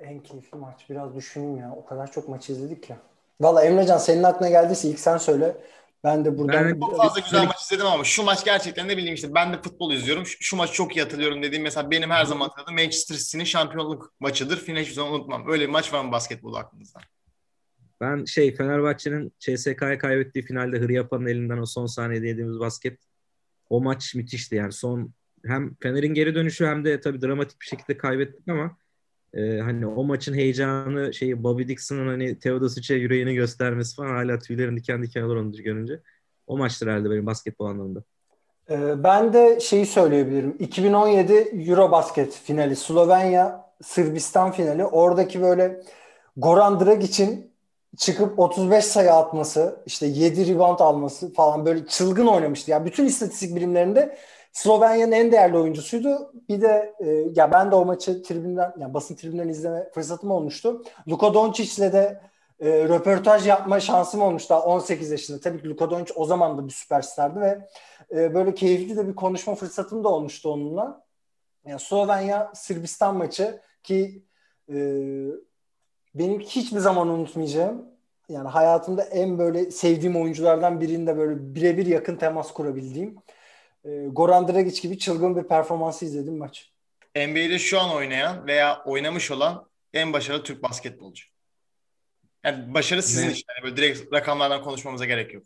en 0.00 0.20
keyifli 0.22 0.58
maç 0.58 0.90
biraz 0.90 1.16
düşüneyim 1.16 1.56
ya. 1.56 1.72
O 1.76 1.84
kadar 1.84 2.12
çok 2.12 2.28
maç 2.28 2.50
izledik 2.50 2.90
ya. 2.90 2.96
Valla 3.40 3.64
Emrecan 3.64 3.98
senin 3.98 4.22
aklına 4.22 4.48
geldiyse 4.48 4.88
ilk 4.88 5.00
sen 5.00 5.18
söyle. 5.18 5.56
Ben 6.04 6.24
de 6.24 6.38
buradan... 6.38 6.64
Ben 6.64 6.80
çok 6.80 6.96
fazla 6.96 7.20
güzel 7.20 7.46
maç 7.46 7.62
izledim 7.62 7.86
ama 7.86 8.04
şu 8.04 8.22
maç 8.22 8.44
gerçekten 8.44 8.88
ne 8.88 8.96
bileyim 8.96 9.14
işte 9.14 9.34
ben 9.34 9.52
de 9.52 9.62
futbol 9.62 9.92
izliyorum. 9.92 10.26
Şu, 10.26 10.36
şu 10.40 10.56
maçı 10.56 10.72
çok 10.72 10.96
iyi 10.96 11.02
hatırlıyorum 11.02 11.42
dediğim 11.42 11.62
mesela 11.62 11.90
benim 11.90 12.10
her 12.10 12.24
zaman 12.24 12.48
hatırladığım 12.48 12.74
Manchester 12.74 13.16
City'nin 13.16 13.44
şampiyonluk 13.44 14.12
maçıdır. 14.20 14.56
Final 14.56 14.80
hiçbir 14.80 14.94
zaman 14.94 15.12
unutmam. 15.12 15.48
Öyle 15.48 15.64
bir 15.64 15.70
maç 15.70 15.92
var 15.92 16.04
mı 16.04 16.12
basketbol 16.12 16.54
aklınızda? 16.54 17.00
Ben 18.02 18.24
şey 18.24 18.54
Fenerbahçe'nin 18.54 19.32
CSK'ya 19.38 19.98
kaybettiği 19.98 20.44
finalde 20.44 20.78
Hıryapa'nın 20.78 21.26
elinden 21.26 21.58
o 21.58 21.66
son 21.66 21.86
saniyede 21.86 22.26
yediğimiz 22.26 22.60
basket 22.60 22.98
o 23.70 23.80
maç 23.80 24.14
müthişti 24.14 24.56
yani 24.56 24.72
son 24.72 25.12
hem 25.46 25.74
Fener'in 25.74 26.14
geri 26.14 26.34
dönüşü 26.34 26.66
hem 26.66 26.84
de 26.84 27.00
tabii 27.00 27.22
dramatik 27.22 27.60
bir 27.60 27.66
şekilde 27.66 27.96
kaybettik 27.96 28.48
ama 28.48 28.76
e, 29.34 29.58
hani 29.58 29.86
o 29.86 30.04
maçın 30.04 30.34
heyecanı 30.34 31.14
şeyi 31.14 31.42
Bobby 31.42 31.68
Dixon'ın 31.68 32.06
hani 32.06 32.38
Teodosic'e 32.38 32.94
yüreğini 32.94 33.34
göstermesi 33.34 33.96
falan 33.96 34.08
hala 34.08 34.38
tüylerin 34.38 34.76
diken 34.76 35.02
diken 35.02 35.22
olur 35.22 35.36
onu 35.36 35.52
görünce. 35.52 36.00
O 36.46 36.58
maçtır 36.58 36.86
herhalde 36.86 37.10
benim 37.10 37.26
basketbol 37.26 37.66
anlamında. 37.66 38.02
Ee, 38.70 39.04
ben 39.04 39.32
de 39.32 39.60
şeyi 39.60 39.86
söyleyebilirim. 39.86 40.56
2017 40.58 41.32
Eurobasket 41.32 42.40
finali 42.44 42.76
Slovenya 42.76 43.72
Sırbistan 43.82 44.52
finali. 44.52 44.84
Oradaki 44.84 45.42
böyle 45.42 45.82
Goran 46.36 46.80
Dragic'in 46.80 47.51
çıkıp 47.96 48.38
35 48.38 48.84
sayı 48.84 49.12
atması, 49.12 49.82
işte 49.86 50.06
7 50.06 50.54
rebound 50.54 50.78
alması 50.80 51.32
falan 51.32 51.66
böyle 51.66 51.86
çılgın 51.86 52.26
oynamıştı. 52.26 52.70
Yani 52.70 52.86
bütün 52.86 53.06
istatistik 53.06 53.56
birimlerinde 53.56 54.18
Slovenya'nın 54.52 55.12
en 55.12 55.32
değerli 55.32 55.58
oyuncusuydu. 55.58 56.32
Bir 56.48 56.60
de 56.60 56.94
e, 57.00 57.06
ya 57.34 57.52
ben 57.52 57.70
de 57.70 57.74
o 57.74 57.84
maçı 57.84 58.22
tribünden 58.22 58.74
yani 58.78 58.94
basın 58.94 59.14
tribünden 59.14 59.48
izleme 59.48 59.90
fırsatım 59.94 60.30
olmuştu. 60.30 60.82
Luka 61.08 61.34
Doncic'le 61.34 61.92
de 61.92 62.20
e, 62.60 62.68
röportaj 62.88 63.46
yapma 63.46 63.80
şansım 63.80 64.22
olmuş 64.22 64.50
daha 64.50 64.64
18 64.64 65.10
yaşında. 65.10 65.40
Tabii 65.40 65.62
ki 65.62 65.68
Luka 65.68 65.90
Doncic 65.90 66.12
o 66.16 66.24
zaman 66.24 66.58
da 66.58 66.66
bir 66.66 66.72
süperstardı 66.72 67.40
ve 67.40 67.68
e, 68.10 68.34
böyle 68.34 68.54
keyifli 68.54 68.96
de 68.96 69.08
bir 69.08 69.14
konuşma 69.14 69.54
fırsatım 69.54 70.04
da 70.04 70.08
olmuştu 70.08 70.52
onunla. 70.52 71.04
Yani 71.66 71.80
Slovenya 71.80 72.52
Sırbistan 72.54 73.16
maçı 73.16 73.60
ki 73.82 74.24
e, 74.68 74.76
benim 76.14 76.40
hiçbir 76.40 76.78
zaman 76.78 77.08
unutmayacağım 77.08 77.84
yani 78.28 78.48
hayatımda 78.48 79.02
en 79.02 79.38
böyle 79.38 79.70
sevdiğim 79.70 80.16
oyunculardan 80.16 80.80
birinde 80.80 81.16
böyle 81.16 81.54
birebir 81.54 81.86
yakın 81.86 82.16
temas 82.16 82.52
kurabildiğim 82.52 83.16
e, 83.84 84.06
Goran 84.06 84.48
Dragic 84.48 84.82
gibi 84.82 84.98
çılgın 84.98 85.36
bir 85.36 85.42
performansı 85.42 86.04
izledim 86.04 86.38
maç. 86.38 86.72
NBA'de 87.16 87.58
şu 87.58 87.80
an 87.80 87.94
oynayan 87.94 88.46
veya 88.46 88.82
oynamış 88.84 89.30
olan 89.30 89.68
en 89.92 90.12
başarılı 90.12 90.42
Türk 90.42 90.62
basketbolcu. 90.62 91.24
Yani 92.44 92.74
başarı 92.74 93.02
sizin 93.02 93.30
için. 93.30 93.44
Yani 93.48 93.64
böyle 93.64 93.76
direkt 93.76 94.12
rakamlardan 94.12 94.62
konuşmamıza 94.62 95.04
gerek 95.04 95.34
yok. 95.34 95.44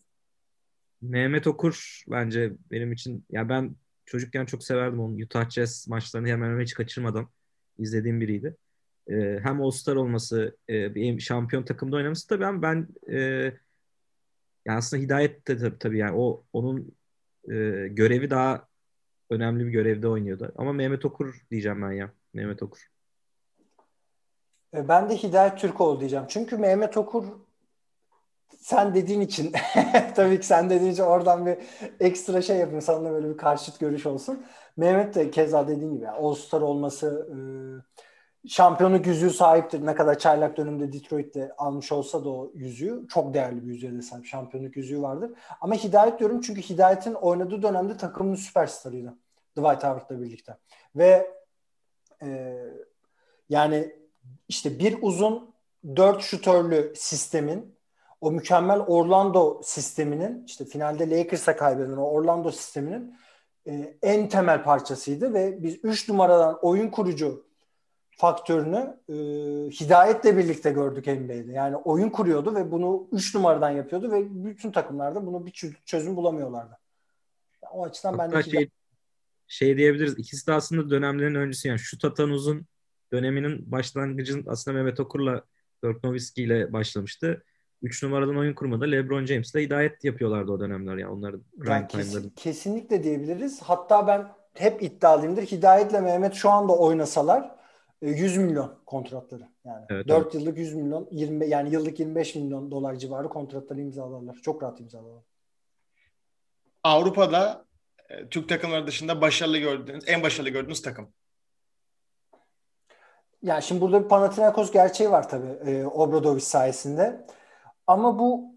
Mehmet 1.02 1.46
Okur 1.46 2.02
bence 2.08 2.52
benim 2.70 2.92
için 2.92 3.24
ya 3.30 3.48
ben 3.48 3.76
çocukken 4.04 4.44
çok 4.44 4.64
severdim 4.64 5.00
onu. 5.00 5.24
Utah 5.24 5.50
Jazz 5.50 5.88
maçlarını 5.88 6.28
hemen 6.28 6.50
hemen 6.50 6.62
hiç 6.62 6.74
kaçırmadan 6.74 7.28
izlediğim 7.78 8.20
biriydi. 8.20 8.56
E, 9.10 9.40
hem 9.42 9.62
All-Star 9.62 9.96
olması, 9.96 10.56
e, 10.68 10.94
bir 10.94 11.20
şampiyon 11.20 11.62
takımda 11.62 11.96
oynaması 11.96 12.28
tabii 12.28 12.46
ama 12.46 12.62
ben 12.62 12.88
e, 13.12 13.18
yani 14.64 14.78
aslında 14.78 15.02
Hidayet 15.02 15.48
de 15.48 15.58
tabii, 15.58 15.78
tabii 15.78 15.98
yani 15.98 16.16
o 16.16 16.44
onun 16.52 16.94
e, 17.48 17.54
görevi 17.90 18.30
daha 18.30 18.68
önemli 19.30 19.66
bir 19.66 19.70
görevde 19.70 20.08
oynuyordu. 20.08 20.52
Ama 20.56 20.72
Mehmet 20.72 21.04
Okur 21.04 21.46
diyeceğim 21.50 21.82
ben 21.82 21.92
ya. 21.92 22.10
Mehmet 22.34 22.62
Okur. 22.62 22.90
E, 24.74 24.88
ben 24.88 25.10
de 25.10 25.16
Hidayet 25.16 25.58
Türkoğlu 25.58 26.00
diyeceğim. 26.00 26.24
Çünkü 26.28 26.56
Mehmet 26.56 26.96
Okur 26.96 27.24
sen 28.58 28.94
dediğin 28.94 29.20
için 29.20 29.52
tabii 30.14 30.40
ki 30.40 30.46
sen 30.46 30.70
dediğin 30.70 30.92
için 30.92 31.02
oradan 31.02 31.46
bir 31.46 31.56
ekstra 32.00 32.42
şey 32.42 32.56
yapayım. 32.56 32.82
Sana 32.82 33.10
böyle 33.10 33.28
bir 33.28 33.36
karşıt 33.36 33.80
görüş 33.80 34.06
olsun. 34.06 34.46
Mehmet 34.76 35.14
de 35.14 35.30
keza 35.30 35.68
dediğin 35.68 35.94
gibi 35.94 36.04
yani 36.04 36.16
All-Star 36.16 36.60
olması 36.60 37.28
e, 37.30 37.36
şampiyonluk 38.48 39.06
yüzüğü 39.06 39.30
sahiptir. 39.30 39.86
Ne 39.86 39.94
kadar 39.94 40.18
çaylak 40.18 40.56
dönemde 40.56 40.92
Detroit'te 40.92 41.52
almış 41.58 41.92
olsa 41.92 42.24
da 42.24 42.28
o 42.28 42.50
yüzüğü 42.54 43.06
çok 43.08 43.34
değerli 43.34 43.62
bir 43.62 43.66
yüzüğe 43.66 43.92
de 43.92 44.02
sahip. 44.02 44.26
Şampiyonluk 44.26 44.76
yüzüğü 44.76 45.02
vardır. 45.02 45.30
Ama 45.60 45.74
Hidayet 45.74 46.18
diyorum 46.18 46.40
çünkü 46.40 46.62
Hidayet'in 46.62 47.14
oynadığı 47.14 47.62
dönemde 47.62 47.96
takımın 47.96 48.34
süperstarıydı. 48.34 49.14
Dwight 49.56 49.84
Howard'la 49.84 50.22
birlikte. 50.22 50.56
Ve 50.96 51.30
e, 52.22 52.58
yani 53.48 53.92
işte 54.48 54.78
bir 54.78 54.98
uzun 55.02 55.54
dört 55.96 56.22
şutörlü 56.22 56.92
sistemin 56.96 57.76
o 58.20 58.30
mükemmel 58.30 58.80
Orlando 58.80 59.60
sisteminin 59.62 60.44
işte 60.46 60.64
finalde 60.64 61.10
Lakers'a 61.10 61.56
kaybeden 61.56 61.96
o 61.96 62.04
Orlando 62.04 62.50
sisteminin 62.50 63.16
e, 63.66 63.96
en 64.02 64.28
temel 64.28 64.64
parçasıydı 64.64 65.34
ve 65.34 65.62
biz 65.62 65.84
3 65.84 66.08
numaradan 66.08 66.58
oyun 66.62 66.88
kurucu 66.90 67.45
faktörünü 68.16 68.96
e, 69.08 69.14
hidayetle 69.70 70.36
birlikte 70.36 70.72
gördük 70.72 71.06
NBA'de. 71.06 71.52
Yani 71.52 71.76
oyun 71.76 72.10
kuruyordu 72.10 72.54
ve 72.54 72.70
bunu 72.70 73.08
3 73.12 73.34
numaradan 73.34 73.70
yapıyordu 73.70 74.10
ve 74.10 74.44
bütün 74.44 74.72
takımlarda 74.72 75.26
bunu 75.26 75.46
bir 75.46 75.74
çözüm 75.84 76.16
bulamıyorlardı. 76.16 76.78
O 77.72 77.84
açıdan 77.84 78.18
Hatta 78.18 78.32
ben 78.32 78.44
de 78.44 78.50
şey, 78.50 78.70
şey 79.46 79.76
diyebiliriz. 79.76 80.18
İkisi 80.18 80.46
de 80.46 80.52
aslında 80.52 80.90
dönemlerin 80.90 81.34
öncüsü. 81.34 81.68
Yani 81.68 81.78
şut 81.78 82.04
atan 82.04 82.30
uzun 82.30 82.66
döneminin 83.12 83.72
başlangıcın 83.72 84.44
aslında 84.48 84.76
Mehmet 84.76 85.00
Okur'la 85.00 85.42
Dirk 85.84 86.04
Nowitzki 86.04 86.42
ile 86.42 86.72
başlamıştı. 86.72 87.44
3 87.82 88.02
numaradan 88.02 88.36
oyun 88.36 88.54
kurmada 88.54 88.84
LeBron 88.84 89.26
James'le 89.26 89.54
hidayet 89.54 90.04
yapıyorlardı 90.04 90.52
o 90.52 90.60
dönemler 90.60 90.96
ya 90.96 91.12
onların 91.12 91.42
yani 91.66 91.88
kesin, 91.88 92.30
kesinlikle 92.30 93.04
diyebiliriz. 93.04 93.62
Hatta 93.62 94.06
ben 94.06 94.28
hep 94.54 94.82
iddialıyımdır. 94.82 95.42
Hidayet'le 95.42 95.92
Mehmet 95.92 96.34
şu 96.34 96.50
anda 96.50 96.76
oynasalar 96.76 97.55
100 98.02 98.36
e, 98.36 98.40
milyon 98.40 98.78
kontratları. 98.86 99.48
Yani 99.64 99.84
evet, 99.90 100.08
4 100.08 100.22
evet. 100.22 100.34
yıllık 100.34 100.58
100 100.58 100.74
milyon 100.74 101.08
20 101.10 101.48
yani 101.48 101.70
yıllık 101.70 102.00
25 102.00 102.34
milyon 102.34 102.70
dolar 102.70 102.94
civarı 102.94 103.28
kontratları 103.28 103.80
imzalarlar. 103.80 104.36
Çok 104.42 104.62
rahat 104.62 104.80
imzalarlar. 104.80 105.22
Avrupa'da 106.82 107.64
e, 108.08 108.28
Türk 108.28 108.48
takımları 108.48 108.86
dışında 108.86 109.20
başarılı 109.20 109.58
gördüğünüz, 109.58 110.04
en 110.06 110.22
başarılı 110.22 110.50
gördüğünüz 110.50 110.82
takım? 110.82 111.08
Yani 113.42 113.62
şimdi 113.62 113.80
burada 113.80 114.04
bir 114.04 114.08
Panathinaikos 114.08 114.72
gerçeği 114.72 115.10
var 115.10 115.28
tabii 115.28 115.70
e, 115.70 115.86
Obradovic 115.86 116.40
sayesinde. 116.40 117.26
Ama 117.86 118.18
bu 118.18 118.56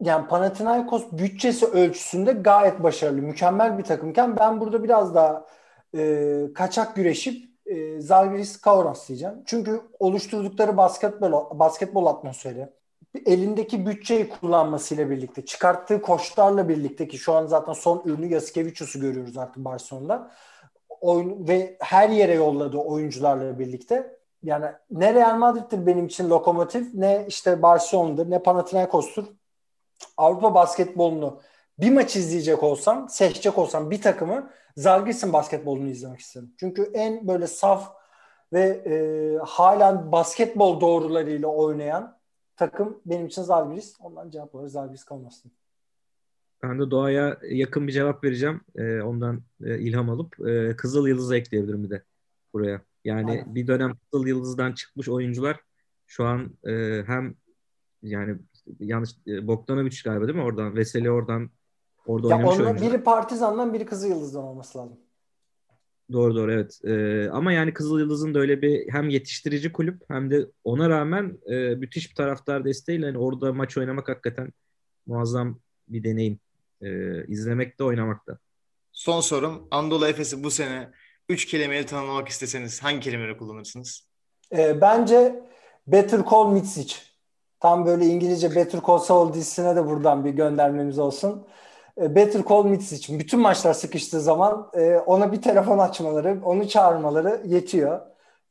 yani 0.00 0.28
Panathinaikos 0.28 1.04
bütçesi 1.12 1.66
ölçüsünde 1.66 2.32
gayet 2.32 2.82
başarılı, 2.82 3.22
mükemmel 3.22 3.78
bir 3.78 3.84
takımken 3.84 4.36
ben 4.36 4.60
burada 4.60 4.84
biraz 4.84 5.14
daha 5.14 5.46
e, 5.94 6.44
kaçak 6.54 6.96
güreşip 6.96 7.51
e, 7.72 8.00
Zalgiris 8.00 8.60
Kaunas 8.60 9.08
diyeceğim. 9.08 9.34
Çünkü 9.46 9.80
oluşturdukları 9.98 10.76
basketbol 10.76 11.58
basketbol 11.58 12.06
atmosferi, 12.06 12.68
elindeki 13.26 13.86
bütçeyi 13.86 14.28
kullanmasıyla 14.28 15.10
birlikte, 15.10 15.44
çıkarttığı 15.44 16.02
koçlarla 16.02 16.68
birlikte 16.68 17.08
ki 17.08 17.18
şu 17.18 17.32
an 17.32 17.46
zaten 17.46 17.72
son 17.72 18.02
ürünü 18.04 18.26
Yasikevicius'u 18.26 19.00
görüyoruz 19.00 19.38
artık 19.38 19.64
Barcelona'da. 19.64 20.30
Oyun, 21.00 21.48
ve 21.48 21.76
her 21.80 22.08
yere 22.08 22.34
yolladığı 22.34 22.78
oyuncularla 22.78 23.58
birlikte 23.58 24.16
yani 24.42 24.66
ne 24.90 25.14
Real 25.14 25.36
Madrid'dir 25.36 25.86
benim 25.86 26.06
için 26.06 26.30
lokomotif 26.30 26.94
ne 26.94 27.24
işte 27.28 27.62
Barcelona'dır 27.62 28.30
ne 28.30 28.38
Panathinaikos'tur. 28.38 29.24
Avrupa 30.16 30.54
basketbolunu 30.54 31.40
bir 31.78 31.90
maç 31.90 32.16
izleyecek 32.16 32.62
olsam, 32.62 33.08
seçecek 33.08 33.58
olsam 33.58 33.90
bir 33.90 34.02
takımı 34.02 34.50
Zalgiris'in 34.76 35.32
basketbolunu 35.32 35.88
izlemek 35.88 36.20
isterim. 36.20 36.52
Çünkü 36.60 36.90
en 36.94 37.28
böyle 37.28 37.46
saf 37.46 37.94
ve 38.52 38.60
e, 38.60 38.94
hala 39.44 40.12
basketbol 40.12 40.80
doğrularıyla 40.80 41.48
oynayan 41.48 42.18
takım 42.56 43.00
benim 43.06 43.26
için 43.26 43.42
Zalgiris. 43.42 43.96
Ondan 44.00 44.30
cevap 44.30 44.54
olarak 44.54 44.70
Zalgiris 44.70 45.04
kalmasın. 45.04 45.52
Ben 46.62 46.80
de 46.80 46.90
doğaya 46.90 47.38
yakın 47.50 47.88
bir 47.88 47.92
cevap 47.92 48.24
vereceğim. 48.24 48.60
E, 48.76 49.00
ondan 49.00 49.42
e, 49.64 49.78
ilham 49.78 50.10
alıp 50.10 50.48
e, 50.48 50.76
Kızıl 50.76 51.06
Yıldız'ı 51.06 51.36
ekleyebilirim 51.36 51.84
bir 51.84 51.90
de 51.90 52.02
buraya. 52.52 52.80
Yani 53.04 53.30
Aynen. 53.30 53.54
bir 53.54 53.66
dönem 53.66 53.96
Kızıl 53.96 54.26
Yıldız'dan 54.26 54.72
çıkmış 54.72 55.08
oyuncular 55.08 55.60
şu 56.06 56.24
an 56.24 56.56
e, 56.66 57.02
hem 57.06 57.34
yani 58.02 58.38
yanlış 58.80 59.10
e, 59.26 59.46
Bogdanovic 59.46 59.96
galiba 60.04 60.26
değil 60.26 60.38
mi 60.38 60.44
oradan? 60.44 60.76
Veseli 60.76 61.10
oradan 61.10 61.50
orada 62.06 62.28
ya 62.28 62.36
oynamış 62.36 62.58
oyuncular. 62.58 62.90
Biri 62.90 63.02
Partizan'dan 63.02 63.74
biri 63.74 63.86
Kızıl 63.86 64.08
Yıldız'dan 64.08 64.44
olması 64.44 64.78
lazım. 64.78 64.98
Doğru 66.12 66.34
doğru 66.34 66.52
evet. 66.52 66.80
Ee, 66.84 67.28
ama 67.30 67.52
yani 67.52 67.74
Kızıl 67.74 67.98
Yıldız'ın 67.98 68.34
da 68.34 68.38
öyle 68.38 68.62
bir 68.62 68.92
hem 68.92 69.08
yetiştirici 69.08 69.72
kulüp 69.72 70.02
hem 70.08 70.30
de 70.30 70.46
ona 70.64 70.88
rağmen 70.88 71.38
e, 71.46 71.54
müthiş 71.54 72.10
bir 72.10 72.14
taraftar 72.14 72.64
desteğiyle 72.64 73.06
yani 73.06 73.18
orada 73.18 73.52
maç 73.52 73.78
oynamak 73.78 74.08
hakikaten 74.08 74.52
muazzam 75.06 75.58
bir 75.88 76.04
deneyim. 76.04 76.40
Ee, 76.82 77.24
izlemekte 77.26 77.84
oynamakta. 77.84 78.38
Son 78.92 79.20
sorum. 79.20 79.68
Anadolu 79.70 80.06
Efes'i 80.06 80.44
bu 80.44 80.50
sene 80.50 80.90
üç 81.28 81.46
kelimeyle 81.46 81.86
tanımlamak 81.86 82.28
isteseniz 82.28 82.82
hangi 82.82 83.00
kelimeleri 83.00 83.36
kullanırsınız? 83.36 84.08
E, 84.56 84.80
bence 84.80 85.42
Better 85.86 86.20
Call 86.30 86.52
Mitsic. 86.52 86.96
Tam 87.60 87.86
böyle 87.86 88.06
İngilizce 88.06 88.54
Better 88.54 88.80
Call 88.86 88.98
Saul 88.98 89.32
dizisine 89.34 89.76
de 89.76 89.86
buradan 89.86 90.24
bir 90.24 90.30
göndermemiz 90.30 90.98
olsun. 90.98 91.46
E, 92.00 92.14
Better 92.14 92.42
Call 92.48 92.64
Mitsic. 92.64 93.18
Bütün 93.18 93.40
maçlar 93.40 93.74
sıkıştığı 93.74 94.20
zaman 94.20 94.70
e, 94.74 94.96
ona 94.96 95.32
bir 95.32 95.42
telefon 95.42 95.78
açmaları, 95.78 96.40
onu 96.44 96.68
çağırmaları 96.68 97.42
yetiyor. 97.46 98.00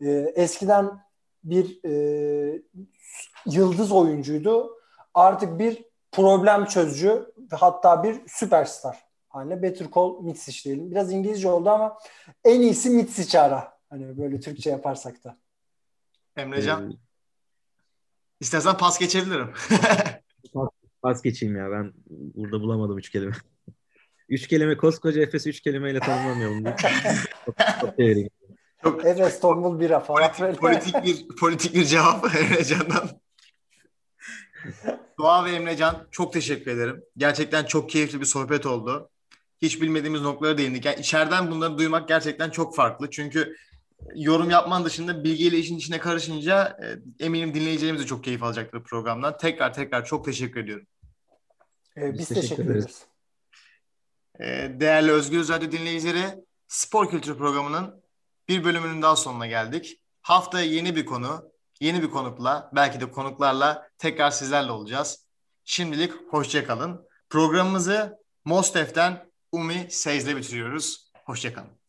E, 0.01 0.09
eskiden 0.35 1.03
bir 1.43 1.79
e, 1.85 2.61
yıldız 3.45 3.91
oyuncuydu. 3.91 4.77
Artık 5.13 5.59
bir 5.59 5.83
problem 6.11 6.65
çözücü 6.65 7.33
hatta 7.51 8.03
bir 8.03 8.27
süperstar 8.27 9.11
haline 9.31 9.61
Better 9.61 9.87
Call 9.95 10.21
Mitsic 10.21 10.63
diyelim. 10.63 10.91
Biraz 10.91 11.11
İngilizce 11.11 11.49
oldu 11.49 11.69
ama 11.69 11.97
en 12.43 12.61
iyisi 12.61 12.89
Mitsic 12.89 13.39
ara. 13.39 13.77
Hani 13.89 14.17
böyle 14.17 14.39
Türkçe 14.39 14.69
yaparsak 14.69 15.23
da. 15.23 15.37
Emrecan. 16.35 16.91
Ee, 16.91 16.95
İstersen 18.39 18.77
pas 18.77 18.99
geçebilirim. 18.99 19.53
pas, 21.01 21.13
pas 21.13 21.21
geçeyim 21.21 21.55
ya. 21.55 21.71
Ben 21.71 21.93
burada 22.09 22.61
bulamadım 22.61 22.97
üç 22.97 23.09
kelime. 23.09 23.33
üç 24.29 24.47
kelime 24.47 24.77
koskoca 24.77 25.21
Efes 25.21 25.47
üç 25.47 25.59
kelimeyle 25.59 25.99
tanımlamıyorum. 25.99 26.63
çok, 27.81 27.97
çok, 27.97 28.27
çok 28.83 29.05
Efes 29.05 29.39
tombul 29.39 29.79
bira 29.79 29.99
falan. 29.99 30.31
Politik, 30.33 30.61
politik 30.61 31.03
bir 31.03 31.35
politik 31.35 31.75
bir 31.75 31.85
cevap 31.85 32.35
Emrecan'dan. 32.35 33.09
Doğa 35.19 35.45
ve 35.45 35.51
Emrecan 35.51 36.07
çok 36.11 36.33
teşekkür 36.33 36.71
ederim. 36.71 37.03
Gerçekten 37.17 37.65
çok 37.65 37.89
keyifli 37.89 38.19
bir 38.19 38.25
sohbet 38.25 38.65
oldu 38.65 39.09
hiç 39.61 39.81
bilmediğimiz 39.81 40.21
noktalara 40.21 40.57
değindik. 40.57 40.85
Yani 40.85 40.99
içeriden 40.99 41.51
bunları 41.51 41.77
duymak 41.77 42.07
gerçekten 42.07 42.49
çok 42.49 42.75
farklı. 42.75 43.09
Çünkü 43.09 43.55
yorum 44.15 44.49
yapman 44.49 44.85
dışında 44.85 45.23
bilgiyle 45.23 45.57
işin 45.57 45.77
içine 45.77 45.99
karışınca 45.99 46.77
e, 47.19 47.25
eminim 47.25 47.53
dinleyicilerimiz 47.53 48.01
de 48.01 48.05
çok 48.05 48.23
keyif 48.23 48.43
alacaktır 48.43 48.83
programdan. 48.83 49.37
Tekrar 49.37 49.73
tekrar 49.73 50.05
çok 50.05 50.25
teşekkür 50.25 50.63
ediyorum. 50.63 50.87
Ee, 52.01 52.13
biz, 52.13 52.19
biz 52.19 52.27
teşekkür, 52.27 52.47
teşekkür 52.47 52.71
ederiz. 52.71 53.05
Ee, 54.39 54.71
değerli 54.79 55.11
Özgür 55.11 55.47
Radyo 55.47 55.71
dinleyicileri, 55.71 56.45
Spor 56.67 57.09
Kültürü 57.09 57.37
programının 57.37 58.03
bir 58.47 58.63
bölümünün 58.63 59.01
daha 59.01 59.15
sonuna 59.15 59.47
geldik. 59.47 60.01
Haftaya 60.21 60.65
yeni 60.65 60.95
bir 60.95 61.05
konu, 61.05 61.51
yeni 61.79 62.03
bir 62.03 62.09
konukla, 62.09 62.71
belki 62.75 63.01
de 63.01 63.11
konuklarla 63.11 63.89
tekrar 63.97 64.31
sizlerle 64.31 64.71
olacağız. 64.71 65.25
Şimdilik 65.65 66.13
hoşçakalın. 66.29 67.07
Programımızı 67.29 68.17
Mostef'ten 68.45 69.31
Umi 69.51 69.87
Seyz'le 69.89 70.35
bitiriyoruz. 70.35 71.11
Hoşçakalın. 71.25 71.80